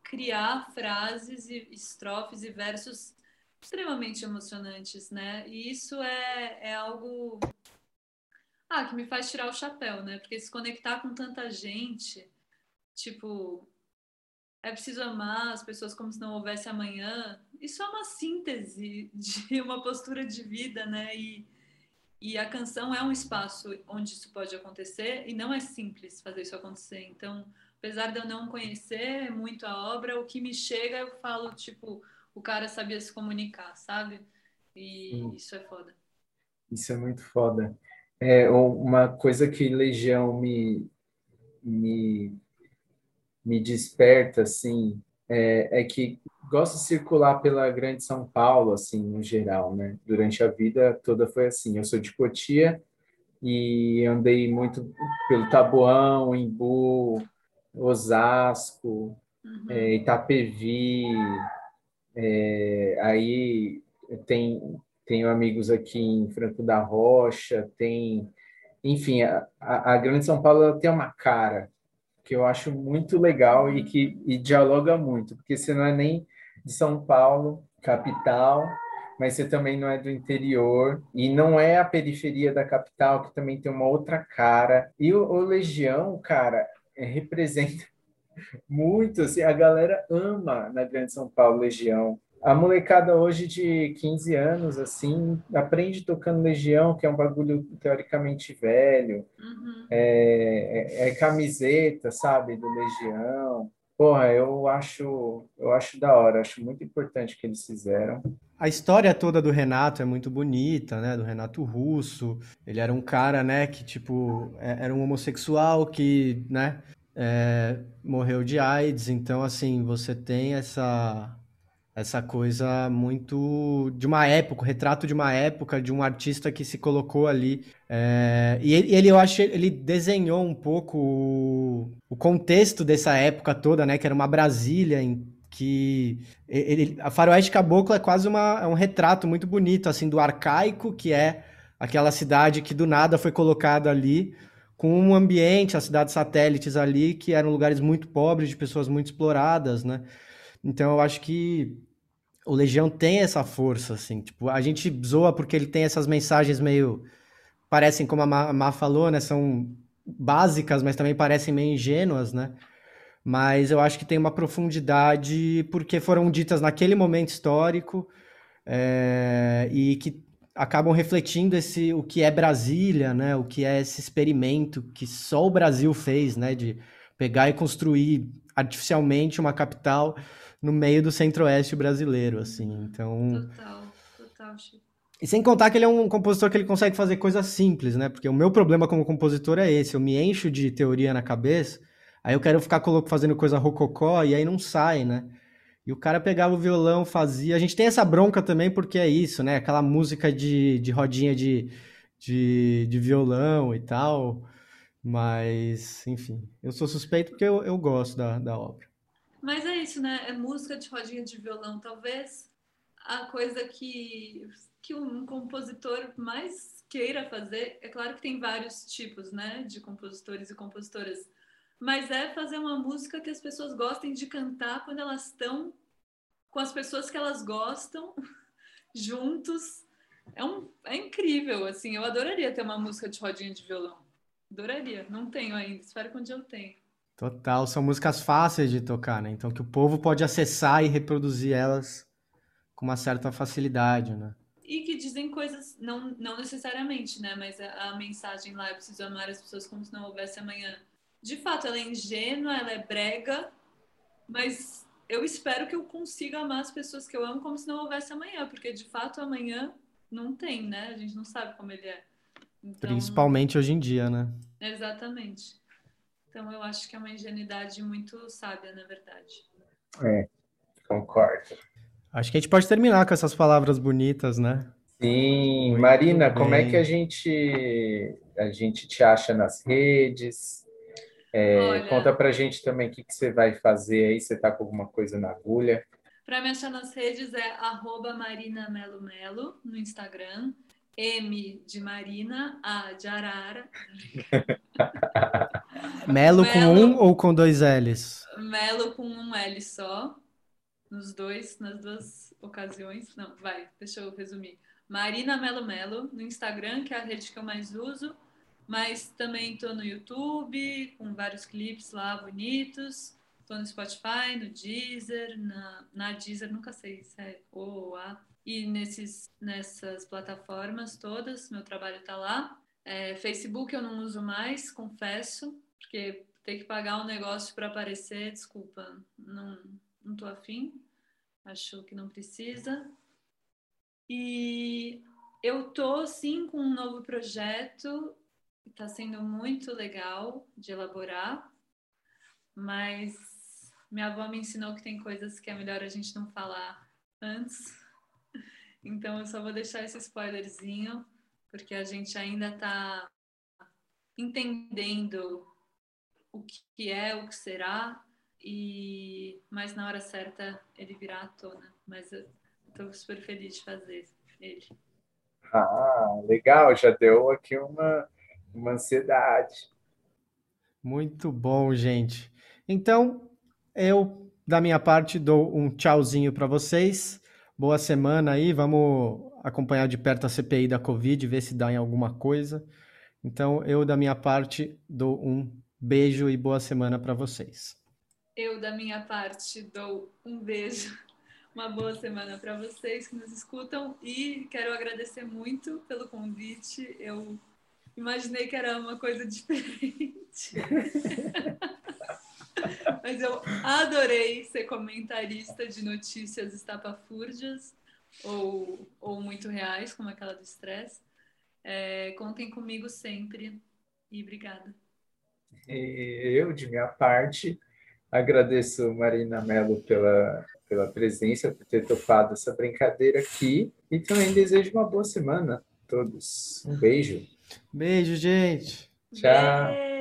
criar 0.04 0.70
frases 0.74 1.50
e 1.50 1.70
estrofes 1.72 2.44
e 2.44 2.52
versos 2.52 3.16
extremamente 3.62 4.26
emocionantes, 4.26 5.10
né? 5.10 5.48
E 5.48 5.72
isso 5.72 6.02
é, 6.02 6.60
é 6.62 6.76
algo 6.76 7.40
ah, 8.74 8.86
que 8.86 8.96
me 8.96 9.06
faz 9.06 9.30
tirar 9.30 9.48
o 9.48 9.54
chapéu, 9.54 10.04
né? 10.04 10.18
Porque 10.18 10.40
se 10.40 10.50
conectar 10.50 11.00
com 11.00 11.14
tanta 11.14 11.48
gente, 11.52 12.28
tipo, 12.96 13.70
é 14.64 14.72
preciso 14.72 15.04
amar 15.04 15.54
as 15.54 15.62
pessoas 15.62 15.94
como 15.94 16.12
se 16.12 16.20
não 16.20 16.34
houvesse 16.34 16.68
amanhã. 16.68 17.40
Isso 17.62 17.84
é 17.84 17.86
uma 17.88 18.04
síntese 18.04 19.12
de 19.14 19.62
uma 19.62 19.84
postura 19.84 20.26
de 20.26 20.42
vida, 20.42 20.88
né? 20.88 21.16
E, 21.16 21.46
e 22.20 22.36
a 22.36 22.50
canção 22.50 22.96
é 22.96 23.04
um 23.04 23.12
espaço 23.12 23.70
onde 23.88 24.14
isso 24.14 24.34
pode 24.34 24.56
acontecer 24.56 25.26
e 25.28 25.36
não 25.36 25.54
é 25.54 25.60
simples 25.60 26.20
fazer 26.20 26.42
isso 26.42 26.56
acontecer. 26.56 27.06
Então, 27.06 27.46
apesar 27.78 28.08
de 28.08 28.18
eu 28.18 28.28
não 28.28 28.48
conhecer 28.48 29.30
muito 29.30 29.68
a 29.68 29.94
obra, 29.94 30.20
o 30.20 30.26
que 30.26 30.42
me 30.42 30.52
chega 30.54 30.98
eu 30.98 31.12
falo, 31.20 31.54
tipo, 31.54 32.02
o 32.34 32.42
cara 32.42 32.68
sabia 32.68 33.00
se 33.00 33.14
comunicar, 33.14 33.76
sabe? 33.76 34.20
E 34.76 35.12
Sim. 35.12 35.34
isso 35.36 35.56
é 35.56 35.60
foda. 35.60 35.96
Isso 36.72 36.92
é 36.92 36.98
muito 36.98 37.22
foda. 37.22 37.78
É 38.20 38.50
uma 38.50 39.08
coisa 39.10 39.48
que 39.48 39.70
Legião 39.70 40.40
me 40.40 40.90
me 41.62 42.36
me 43.46 43.60
desperta 43.60 44.44
assim 44.44 45.02
é, 45.30 45.82
é 45.82 45.84
que 45.84 46.20
gosto 46.50 46.74
de 46.74 46.84
circular 46.84 47.40
pela 47.42 47.70
Grande 47.72 48.04
São 48.04 48.28
Paulo, 48.28 48.74
assim, 48.74 49.02
no 49.02 49.24
geral, 49.24 49.76
né? 49.76 49.98
Durante 50.06 50.44
a 50.44 50.48
vida 50.48 51.00
toda 51.04 51.28
foi 51.28 51.48
assim. 51.48 51.78
Eu 51.78 51.84
sou 51.84 52.00
de 52.00 52.16
Cotia 52.16 52.80
e 53.42 54.06
andei 54.06 54.52
muito 54.52 54.94
pelo 55.28 55.50
Taboão, 55.50 56.36
Embu, 56.36 57.24
Osasco, 57.74 59.18
uhum. 59.44 59.66
é, 59.70 59.96
Itapevi. 59.96 61.06
É, 62.16 63.00
aí 63.02 63.82
tem 64.28 64.80
tenho 65.06 65.30
amigos 65.30 65.70
aqui 65.70 66.00
em 66.00 66.30
Franco 66.32 66.64
da 66.64 66.80
Rocha, 66.80 67.70
tem, 67.78 68.30
enfim, 68.84 69.24
a, 69.24 69.48
a, 69.60 69.98
Grande 69.98 70.26
São 70.26 70.42
Paulo 70.42 70.80
tem 70.80 70.90
uma 70.90 71.12
cara 71.12 71.70
que 72.24 72.36
eu 72.36 72.46
acho 72.46 72.72
muito 72.72 73.20
legal 73.20 73.70
e 73.70 73.84
que 73.84 74.18
e 74.26 74.38
dialoga 74.38 74.98
muito, 74.98 75.36
porque 75.36 75.58
você 75.58 75.74
não 75.74 75.86
é 75.86 75.94
nem 75.94 76.26
de 76.66 76.72
São 76.72 77.04
Paulo, 77.04 77.64
capital, 77.82 78.66
mas 79.20 79.34
você 79.34 79.48
também 79.48 79.78
não 79.78 79.90
é 79.90 79.98
do 79.98 80.10
interior 80.10 81.04
e 81.14 81.30
não 81.30 81.60
é 81.60 81.78
a 81.78 81.86
periferia 81.86 82.54
da 82.54 82.64
capital, 82.64 83.24
que 83.24 83.36
também 83.36 83.60
tem 83.60 83.72
uma 83.72 83.88
outra 83.88 84.18
cara. 84.20 84.92
E 85.00 85.14
o, 85.14 85.24
o 85.24 85.40
Legião, 85.42 86.20
cara, 86.20 86.68
é, 86.96 87.06
representa 87.06 87.86
muito, 88.68 89.22
assim, 89.22 89.42
a 89.42 89.52
galera 89.52 90.04
ama 90.10 90.70
na 90.70 90.84
Grande 90.84 91.14
São 91.14 91.30
Paulo 91.30 91.60
Legião. 91.60 92.20
A 92.44 92.54
molecada 92.54 93.16
hoje 93.16 93.48
de 93.48 93.96
15 94.02 94.36
anos, 94.36 94.78
assim, 94.78 95.42
aprende 95.56 96.02
tocando 96.02 96.42
Legião, 96.42 96.94
que 96.94 97.06
é 97.06 97.10
um 97.10 97.16
bagulho 97.16 97.64
teoricamente 97.80 98.54
velho. 98.54 99.26
Uhum. 99.40 99.88
É, 99.90 101.06
é, 101.06 101.08
é, 101.08 101.16
camiseta, 101.16 102.12
sabe, 102.12 102.58
do 102.58 102.68
Legião. 102.68 103.72
Porra, 103.98 104.28
eu 104.34 104.68
acho, 104.68 105.46
eu 105.58 105.72
acho 105.72 105.98
da 105.98 106.14
hora, 106.18 106.42
acho 106.42 106.62
muito 106.62 106.84
importante 106.84 107.34
o 107.36 107.40
que 107.40 107.48
eles 107.48 107.66
fizeram. 107.66 108.22
A 108.60 108.68
história 108.68 109.14
toda 109.14 109.42
do 109.42 109.50
Renato 109.50 110.02
é 110.02 110.06
muito 110.06 110.30
bonita, 110.30 111.00
né? 111.00 111.16
Do 111.16 111.24
Renato 111.24 111.64
Russo. 111.64 112.38
Ele 112.68 112.82
era 112.82 112.92
um 112.92 113.02
cara, 113.02 113.42
né, 113.42 113.68
que, 113.68 113.86
tipo, 113.86 114.54
é, 114.60 114.84
era 114.84 114.94
um 114.94 115.02
homossexual 115.02 115.86
que, 115.86 116.46
né, 116.50 116.82
é, 117.16 117.80
morreu 118.04 118.44
de 118.44 118.60
AIDS. 118.60 119.08
Então, 119.08 119.42
assim, 119.44 119.82
você 119.82 120.14
tem 120.14 120.56
essa 120.56 121.38
essa 121.96 122.22
coisa 122.24 122.90
muito 122.90 123.92
de 123.98 124.08
uma 124.08 124.26
época, 124.26 124.64
o 124.64 124.66
retrato 124.66 125.06
de 125.06 125.14
uma 125.14 125.32
época, 125.32 125.80
de 125.82 125.94
um 125.94 126.02
artista 126.02 126.52
que 126.52 126.66
se 126.66 126.78
colocou 126.78 127.28
ali. 127.28 127.66
É, 127.88 128.58
e 128.62 128.74
ele, 128.74 128.96
ele, 128.96 129.08
eu 129.10 129.20
acho, 129.20 129.42
ele 129.42 129.70
desenhou 129.70 130.44
um 130.44 130.56
pouco 130.56 130.98
o, 130.98 131.92
o, 132.10 132.16
contexto 132.16 132.84
dessa 132.84 133.16
época 133.16 133.54
toda, 133.54 133.86
né? 133.86 133.98
Que 133.98 134.08
era 134.08 134.16
uma 134.16 134.28
Brasília 134.28 135.02
em 135.02 135.28
que 135.52 136.20
ele, 136.50 136.98
a 137.00 137.12
Faroeste 137.12 137.52
Caboclo 137.52 137.94
é 137.94 138.00
quase 138.00 138.28
uma, 138.28 138.62
é 138.64 138.68
um 138.68 138.74
retrato 138.74 139.28
muito 139.28 139.46
bonito, 139.46 139.88
assim, 139.88 140.10
do 140.10 140.20
arcaico, 140.20 140.94
que 140.94 141.14
é 141.14 141.44
aquela 141.80 142.12
cidade 142.12 142.64
que 142.64 142.74
do 142.74 142.88
nada 142.88 143.20
foi 143.20 143.32
colocada 143.32 143.92
ali, 143.92 144.36
com 144.76 145.00
um 145.00 145.14
ambiente, 145.14 145.78
as 145.78 145.84
cidades 145.84 146.12
satélites 146.12 146.76
ali, 146.76 147.14
que 147.14 147.34
eram 147.34 147.52
lugares 147.52 147.80
muito 147.80 148.08
pobres, 148.08 148.50
de 148.50 148.56
pessoas 148.56 148.88
muito 148.88 149.08
exploradas, 149.08 149.84
né? 149.84 150.02
Então 150.64 150.92
eu 150.94 151.02
acho 151.02 151.20
que 151.22 151.78
o 152.46 152.54
Legião 152.54 152.90
tem 152.90 153.20
essa 153.20 153.44
força, 153.44 153.94
assim. 153.94 154.22
Tipo, 154.22 154.50
a 154.50 154.62
gente 154.62 154.92
zoa 155.06 155.34
porque 155.34 155.56
ele 155.56 155.68
tem 155.68 155.84
essas 155.84 156.08
mensagens 156.08 156.60
meio. 156.60 157.04
Parecem, 157.70 158.06
como 158.06 158.22
a 158.22 158.54
Má, 158.54 158.72
falou, 158.72 159.10
né? 159.12 159.20
São 159.20 159.68
básicas, 160.06 160.84
mas 160.84 160.96
também 160.96 161.16
parecem 161.16 161.54
meio 161.54 161.74
ingênuas, 161.74 162.34
né? 162.34 162.52
Mas 163.24 163.72
eu 163.72 163.80
acho 163.80 163.98
que 163.98 164.06
tem 164.06 164.18
uma 164.18 164.32
profundidade 164.32 165.68
porque 165.72 166.00
foram 166.00 166.30
ditas 166.30 166.60
naquele 166.62 166.94
momento 166.94 167.30
histórico 167.30 168.08
é, 168.66 169.70
e 169.72 169.96
que 169.96 170.22
acabam 170.54 170.94
refletindo 170.94 171.56
esse 171.56 171.94
o 171.94 172.04
que 172.04 172.22
é 172.22 172.30
Brasília, 172.30 173.14
né? 173.14 173.36
O 173.36 173.46
que 173.46 173.64
é 173.66 173.80
esse 173.82 174.02
experimento 174.02 174.84
que 174.94 175.08
só 175.08 175.46
o 175.46 175.52
Brasil 175.52 175.94
fez, 175.94 176.36
né? 176.36 176.54
De 176.54 176.78
pegar 177.18 177.50
e 177.50 177.54
construir 177.54 178.30
artificialmente 178.56 179.40
uma 179.40 179.54
capital 179.54 180.16
no 180.64 180.72
meio 180.72 181.04
do 181.04 181.12
centro-oeste 181.12 181.76
brasileiro, 181.76 182.40
assim. 182.40 182.72
Então. 182.86 183.48
Total, 183.52 183.84
total, 184.18 184.58
Chico. 184.58 184.82
E 185.22 185.28
sem 185.28 185.44
contar 185.44 185.70
que 185.70 185.78
ele 185.78 185.86
é 185.86 185.88
um 185.88 186.10
compositor 186.10 186.50
que 186.50 186.58
ele 186.58 186.66
consegue 186.66 186.96
fazer 186.96 187.18
coisas 187.18 187.46
simples, 187.46 187.96
né? 187.96 188.10
Porque 188.10 188.28
o 188.28 188.34
meu 188.34 188.50
problema 188.52 188.88
como 188.88 189.06
compositor 189.06 189.60
é 189.60 189.72
esse, 189.72 189.94
eu 189.94 190.00
me 190.00 190.18
encho 190.18 190.50
de 190.50 190.72
teoria 190.72 191.14
na 191.14 191.22
cabeça, 191.22 191.80
aí 192.24 192.34
eu 192.34 192.40
quero 192.40 192.60
ficar 192.60 192.82
fazendo 193.08 193.36
coisa 193.36 193.58
rococó 193.58 194.24
e 194.24 194.36
aí 194.36 194.44
não 194.44 194.58
sai, 194.58 195.06
né? 195.06 195.26
E 195.86 195.92
o 195.92 195.98
cara 195.98 196.20
pegava 196.20 196.54
o 196.56 196.58
violão, 196.58 197.06
fazia. 197.06 197.56
A 197.56 197.60
gente 197.60 197.76
tem 197.76 197.86
essa 197.86 198.04
bronca 198.06 198.42
também 198.42 198.72
porque 198.72 198.98
é 198.98 199.08
isso, 199.08 199.44
né? 199.44 199.58
Aquela 199.58 199.82
música 199.82 200.32
de, 200.32 200.80
de 200.80 200.92
rodinha 200.92 201.36
de, 201.36 201.70
de, 202.20 202.88
de 202.90 203.00
violão 203.00 203.76
e 203.76 203.80
tal. 203.82 204.44
Mas, 205.04 206.08
enfim, 206.08 206.42
eu 206.62 206.72
sou 206.72 206.88
suspeito 206.88 207.32
porque 207.32 207.44
eu, 207.44 207.64
eu 207.64 207.78
gosto 207.78 208.18
da, 208.18 208.40
da 208.40 208.58
obra. 208.58 208.93
Mas 209.44 209.66
é 209.66 209.76
isso, 209.76 210.02
né? 210.02 210.24
É 210.30 210.32
música 210.32 210.78
de 210.78 210.88
rodinha 210.88 211.22
de 211.22 211.38
violão. 211.38 211.78
Talvez 211.78 212.50
a 213.04 213.26
coisa 213.26 213.68
que, 213.68 214.50
que 214.82 214.96
um 214.96 215.26
compositor 215.26 216.14
mais 216.16 216.82
queira 216.88 217.30
fazer, 217.30 217.78
é 217.82 217.90
claro 217.90 218.16
que 218.16 218.22
tem 218.22 218.40
vários 218.40 218.86
tipos, 218.86 219.34
né, 219.34 219.64
de 219.64 219.82
compositores 219.82 220.50
e 220.50 220.56
compositoras, 220.56 221.30
mas 221.78 222.10
é 222.10 222.34
fazer 222.34 222.58
uma 222.58 222.80
música 222.80 223.20
que 223.20 223.30
as 223.30 223.42
pessoas 223.42 223.74
gostem 223.74 224.14
de 224.14 224.28
cantar 224.28 224.86
quando 224.86 225.00
elas 225.00 225.26
estão 225.26 225.74
com 226.50 226.60
as 226.60 226.72
pessoas 226.72 227.10
que 227.12 227.18
elas 227.18 227.44
gostam, 227.44 228.16
juntos. 228.96 229.86
É, 230.38 230.46
um, 230.46 230.72
é 230.86 230.96
incrível, 230.96 231.66
assim. 231.66 231.98
Eu 231.98 232.06
adoraria 232.06 232.54
ter 232.54 232.62
uma 232.62 232.80
música 232.80 233.10
de 233.10 233.20
rodinha 233.20 233.54
de 233.54 233.64
violão. 233.64 234.02
Adoraria. 234.50 235.06
Não 235.10 235.30
tenho 235.30 235.54
ainda. 235.54 235.84
Espero 235.84 236.10
que 236.12 236.18
um 236.18 236.24
dia 236.24 236.36
eu 236.36 236.44
tenha. 236.46 236.82
Total, 237.16 237.68
são 237.68 237.84
músicas 237.84 238.22
fáceis 238.22 238.72
de 238.72 238.82
tocar, 238.82 239.22
né? 239.22 239.30
Então 239.30 239.52
que 239.52 239.62
o 239.62 239.66
povo 239.66 240.00
pode 240.00 240.24
acessar 240.24 240.84
e 240.84 240.88
reproduzir 240.88 241.54
elas 241.54 242.08
com 242.76 242.86
uma 242.86 242.98
certa 242.98 243.32
facilidade, 243.32 244.16
né? 244.16 244.36
E 244.64 244.82
que 244.82 244.98
dizem 244.98 245.30
coisas, 245.30 245.78
não, 245.80 246.16
não 246.18 246.38
necessariamente, 246.38 247.22
né? 247.22 247.36
Mas 247.36 247.60
a, 247.60 247.90
a 247.90 247.98
mensagem 247.98 248.54
lá, 248.54 248.70
eu 248.70 248.76
preciso 248.76 249.04
amar 249.04 249.30
as 249.30 249.42
pessoas 249.42 249.68
como 249.68 249.84
se 249.86 249.94
não 249.94 250.06
houvesse 250.06 250.40
amanhã. 250.40 250.76
De 251.22 251.38
fato, 251.38 251.68
ela 251.68 251.78
é 251.78 251.82
ingênua, 251.82 252.58
ela 252.58 252.72
é 252.72 252.86
brega, 252.86 253.52
mas 254.28 254.86
eu 255.08 255.24
espero 255.24 255.68
que 255.68 255.76
eu 255.76 255.84
consiga 255.84 256.40
amar 256.40 256.62
as 256.62 256.72
pessoas 256.72 257.08
que 257.08 257.16
eu 257.16 257.26
amo 257.26 257.42
como 257.42 257.58
se 257.58 257.68
não 257.68 257.84
houvesse 257.84 258.12
amanhã, 258.12 258.48
porque 258.48 258.74
de 258.74 258.86
fato 258.86 259.22
amanhã 259.22 259.72
não 260.10 260.36
tem, 260.36 260.64
né? 260.64 260.88
A 260.88 260.98
gente 260.98 261.16
não 261.16 261.24
sabe 261.24 261.56
como 261.56 261.72
ele 261.72 261.88
é. 261.88 262.04
Então... 262.64 262.90
Principalmente 262.90 263.58
hoje 263.58 263.74
em 263.74 263.80
dia, 263.80 264.10
né? 264.10 264.28
Exatamente. 264.60 265.62
Então 266.34 266.52
eu 266.52 266.64
acho 266.64 266.90
que 266.90 266.96
é 266.96 267.00
uma 267.00 267.12
ingenuidade 267.12 267.84
muito 267.84 268.28
sábia, 268.28 268.74
na 268.74 268.84
verdade. 268.86 269.46
É, 270.02 270.28
concordo. 270.88 271.56
Acho 272.12 272.32
que 272.32 272.38
a 272.38 272.42
gente 272.42 272.50
pode 272.50 272.68
terminar 272.68 273.06
com 273.06 273.14
essas 273.14 273.36
palavras 273.36 273.78
bonitas, 273.78 274.40
né? 274.40 274.68
Sim, 275.00 275.70
muito 275.70 275.82
Marina, 275.82 276.30
bem. 276.30 276.38
como 276.38 276.56
é 276.56 276.68
que 276.68 276.76
a 276.76 276.84
gente 276.84 278.20
a 278.36 278.50
gente 278.50 278.88
te 278.88 279.04
acha 279.04 279.32
nas 279.36 279.64
redes? 279.64 280.66
É, 281.32 281.60
Olha, 281.60 281.88
conta 281.88 282.12
pra 282.12 282.32
gente 282.32 282.64
também 282.64 282.90
o 282.90 282.92
que, 282.92 283.04
que 283.04 283.14
você 283.14 283.32
vai 283.32 283.54
fazer 283.54 284.06
aí, 284.06 284.20
você 284.20 284.36
tá 284.36 284.52
com 284.52 284.64
alguma 284.64 284.88
coisa 284.88 285.20
na 285.20 285.30
agulha. 285.30 285.86
Para 286.26 286.42
me 286.42 286.50
achar 286.50 286.72
nas 286.72 286.96
redes 286.96 287.32
é 287.36 287.52
arroba 287.60 288.16
Marina 288.16 288.72
Melo 288.72 289.00
Melo 289.02 289.60
no 289.64 289.78
Instagram. 289.78 290.52
M 290.98 291.64
de 291.66 291.80
Marina, 291.80 292.60
A 292.64 292.94
de 292.94 293.08
Arara. 293.08 293.68
Melo, 296.08 296.46
com 296.46 296.60
um 296.60 296.98
ou 296.98 297.16
com 297.16 297.34
dois 297.34 297.62
L's? 297.62 298.26
Melo 298.38 298.92
com 298.94 299.08
um 299.08 299.36
L 299.36 299.62
só. 299.62 300.16
Nos 300.90 301.14
dois, 301.14 301.60
nas 301.60 301.82
duas 301.82 302.34
ocasiões. 302.42 303.16
Não, 303.16 303.36
vai, 303.36 303.68
deixa 303.80 304.02
eu 304.02 304.16
resumir. 304.16 304.60
Marina 304.88 305.38
Melo 305.38 305.66
Melo 305.66 306.10
no 306.14 306.22
Instagram, 306.22 306.84
que 306.84 306.94
é 306.94 306.98
a 306.98 307.04
rede 307.04 307.32
que 307.32 307.38
eu 307.38 307.44
mais 307.44 307.74
uso. 307.76 308.16
Mas 308.68 309.10
também 309.10 309.54
estou 309.54 309.76
no 309.76 309.84
YouTube, 309.84 310.96
com 310.98 311.14
vários 311.14 311.46
clipes 311.46 311.92
lá 311.92 312.18
bonitos. 312.18 313.18
Estou 313.40 313.58
no 313.58 313.66
Spotify, 313.66 314.38
no 314.40 314.50
Deezer, 314.50 315.38
na, 315.38 315.86
na 315.94 316.12
Deezer, 316.14 316.52
nunca 316.52 316.72
sei 316.72 317.04
se 317.04 317.22
é 317.22 317.42
O 317.52 317.60
ou 317.60 317.96
A. 317.96 318.22
E 318.46 318.66
nesses, 318.68 319.32
nessas 319.40 320.06
plataformas 320.06 320.98
todas, 320.98 321.50
meu 321.50 321.62
trabalho 321.62 321.98
está 321.98 322.16
lá. 322.16 322.58
É, 322.86 323.16
Facebook 323.16 323.74
eu 323.74 323.82
não 323.82 324.00
uso 324.00 324.22
mais, 324.22 324.72
confesso, 324.72 325.60
porque 325.80 326.26
ter 326.44 326.58
que 326.58 326.66
pagar 326.66 327.02
um 327.02 327.06
negócio 327.06 327.56
para 327.56 327.68
aparecer, 327.68 328.32
desculpa, 328.32 329.02
não, 329.18 329.58
não 330.04 330.16
tô 330.16 330.26
afim, 330.26 330.82
acho 331.46 331.84
que 331.84 331.96
não 331.96 332.10
precisa. 332.10 332.90
E 334.10 335.02
eu 335.42 335.70
tô 335.70 336.06
sim 336.06 336.48
com 336.48 336.60
um 336.60 336.74
novo 336.74 337.02
projeto, 337.02 338.14
está 338.68 338.90
sendo 338.90 339.22
muito 339.24 339.74
legal 339.74 340.46
de 340.58 340.72
elaborar, 340.72 341.50
mas 342.54 343.14
minha 343.90 344.08
avó 344.08 344.28
me 344.28 344.40
ensinou 344.40 344.76
que 344.76 344.84
tem 344.84 344.98
coisas 345.02 345.40
que 345.40 345.50
é 345.50 345.54
melhor 345.54 345.82
a 345.82 345.90
gente 345.90 346.14
não 346.16 346.28
falar 346.32 346.90
antes. 347.22 347.74
Então 348.86 349.18
eu 349.18 349.26
só 349.26 349.42
vou 349.42 349.54
deixar 349.54 349.82
esse 349.82 349.98
spoilerzinho, 349.98 351.06
porque 351.54 351.76
a 351.76 351.84
gente 351.84 352.18
ainda 352.18 352.48
está 352.48 353.08
entendendo 354.18 355.46
o 356.32 356.42
que 356.42 356.90
é, 356.90 357.16
o 357.16 357.28
que 357.28 357.36
será, 357.36 358.04
e 358.44 359.40
mas 359.52 359.76
na 359.76 359.88
hora 359.88 360.02
certa 360.02 360.60
ele 360.76 360.96
virá 360.96 361.22
à 361.22 361.28
tona. 361.28 361.72
Mas 361.86 362.12
eu 362.12 362.26
estou 362.70 362.92
super 362.92 363.22
feliz 363.22 363.58
de 363.58 363.64
fazer 363.64 364.10
ele. 364.42 364.66
Ah, 365.54 366.20
legal, 366.28 366.76
já 366.76 366.90
deu 366.90 367.30
aqui 367.30 367.56
uma, 367.56 368.10
uma 368.52 368.72
ansiedade. 368.72 369.72
Muito 370.82 371.32
bom, 371.32 371.72
gente. 371.76 372.34
Então, 372.68 373.30
eu, 373.76 374.34
da 374.46 374.60
minha 374.60 374.80
parte, 374.80 375.20
dou 375.20 375.56
um 375.56 375.70
tchauzinho 375.70 376.34
para 376.34 376.48
vocês. 376.48 377.22
Boa 377.56 377.78
semana 377.78 378.32
aí. 378.32 378.52
Vamos 378.54 379.33
acompanhar 379.44 379.88
de 379.88 379.98
perto 379.98 380.26
a 380.26 380.30
CPI 380.30 380.70
da 380.70 380.80
Covid, 380.80 381.28
ver 381.28 381.42
se 381.42 381.54
dá 381.54 381.72
em 381.72 381.76
alguma 381.76 382.14
coisa. 382.14 382.66
Então, 383.22 383.64
eu, 383.66 383.84
da 383.84 383.98
minha 383.98 384.16
parte, 384.16 384.80
dou 384.88 385.22
um 385.24 385.52
beijo 385.80 386.30
e 386.30 386.38
boa 386.38 386.62
semana 386.62 386.98
para 386.98 387.14
vocês. 387.14 387.76
Eu, 388.36 388.60
da 388.60 388.72
minha 388.72 389.02
parte, 389.02 389.62
dou 389.62 390.12
um 390.26 390.40
beijo, 390.40 390.98
uma 391.54 391.68
boa 391.68 391.94
semana 391.94 392.38
para 392.38 392.58
vocês 392.58 393.08
que 393.08 393.16
nos 393.16 393.32
escutam 393.32 393.98
e 394.02 394.48
quero 394.50 394.74
agradecer 394.74 395.26
muito 395.26 395.84
pelo 395.88 396.08
convite. 396.08 396.96
Eu 397.00 397.38
imaginei 397.98 398.48
que 398.48 398.56
era 398.56 398.80
uma 398.80 398.98
coisa 398.98 399.26
diferente. 399.28 400.54
Mas 403.04 403.22
eu 403.22 403.42
adorei 403.64 404.46
ser 404.46 404.64
comentarista 404.64 405.68
de 405.68 405.84
notícias 405.84 406.54
estapafúrdias 406.54 407.76
ou, 408.24 408.88
ou 409.00 409.22
muito 409.22 409.50
reais, 409.50 409.94
como 409.94 410.10
aquela 410.10 410.34
do 410.34 410.44
estresse. 410.44 411.02
É, 411.64 412.12
contem 412.12 412.50
comigo 412.50 412.90
sempre 412.90 413.62
e 414.12 414.22
obrigada. 414.22 414.74
Eu, 415.68 416.52
de 416.52 416.68
minha 416.68 416.88
parte, 416.88 417.60
agradeço 418.12 418.94
Marina 418.94 419.42
Mello 419.42 419.82
pela, 419.82 420.46
pela 420.68 420.92
presença, 420.92 421.52
por 421.52 421.66
ter 421.66 421.86
topado 421.86 422.34
essa 422.34 422.54
brincadeira 422.54 423.20
aqui 423.20 423.72
e 423.90 424.00
também 424.00 424.34
desejo 424.34 424.72
uma 424.72 424.84
boa 424.84 425.04
semana 425.04 425.56
a 425.56 425.88
todos. 425.88 426.66
Um 426.66 426.78
beijo. 426.78 427.26
Beijo, 427.72 428.16
gente. 428.16 428.92
Tchau. 429.14 429.68
Beijo. 429.68 429.93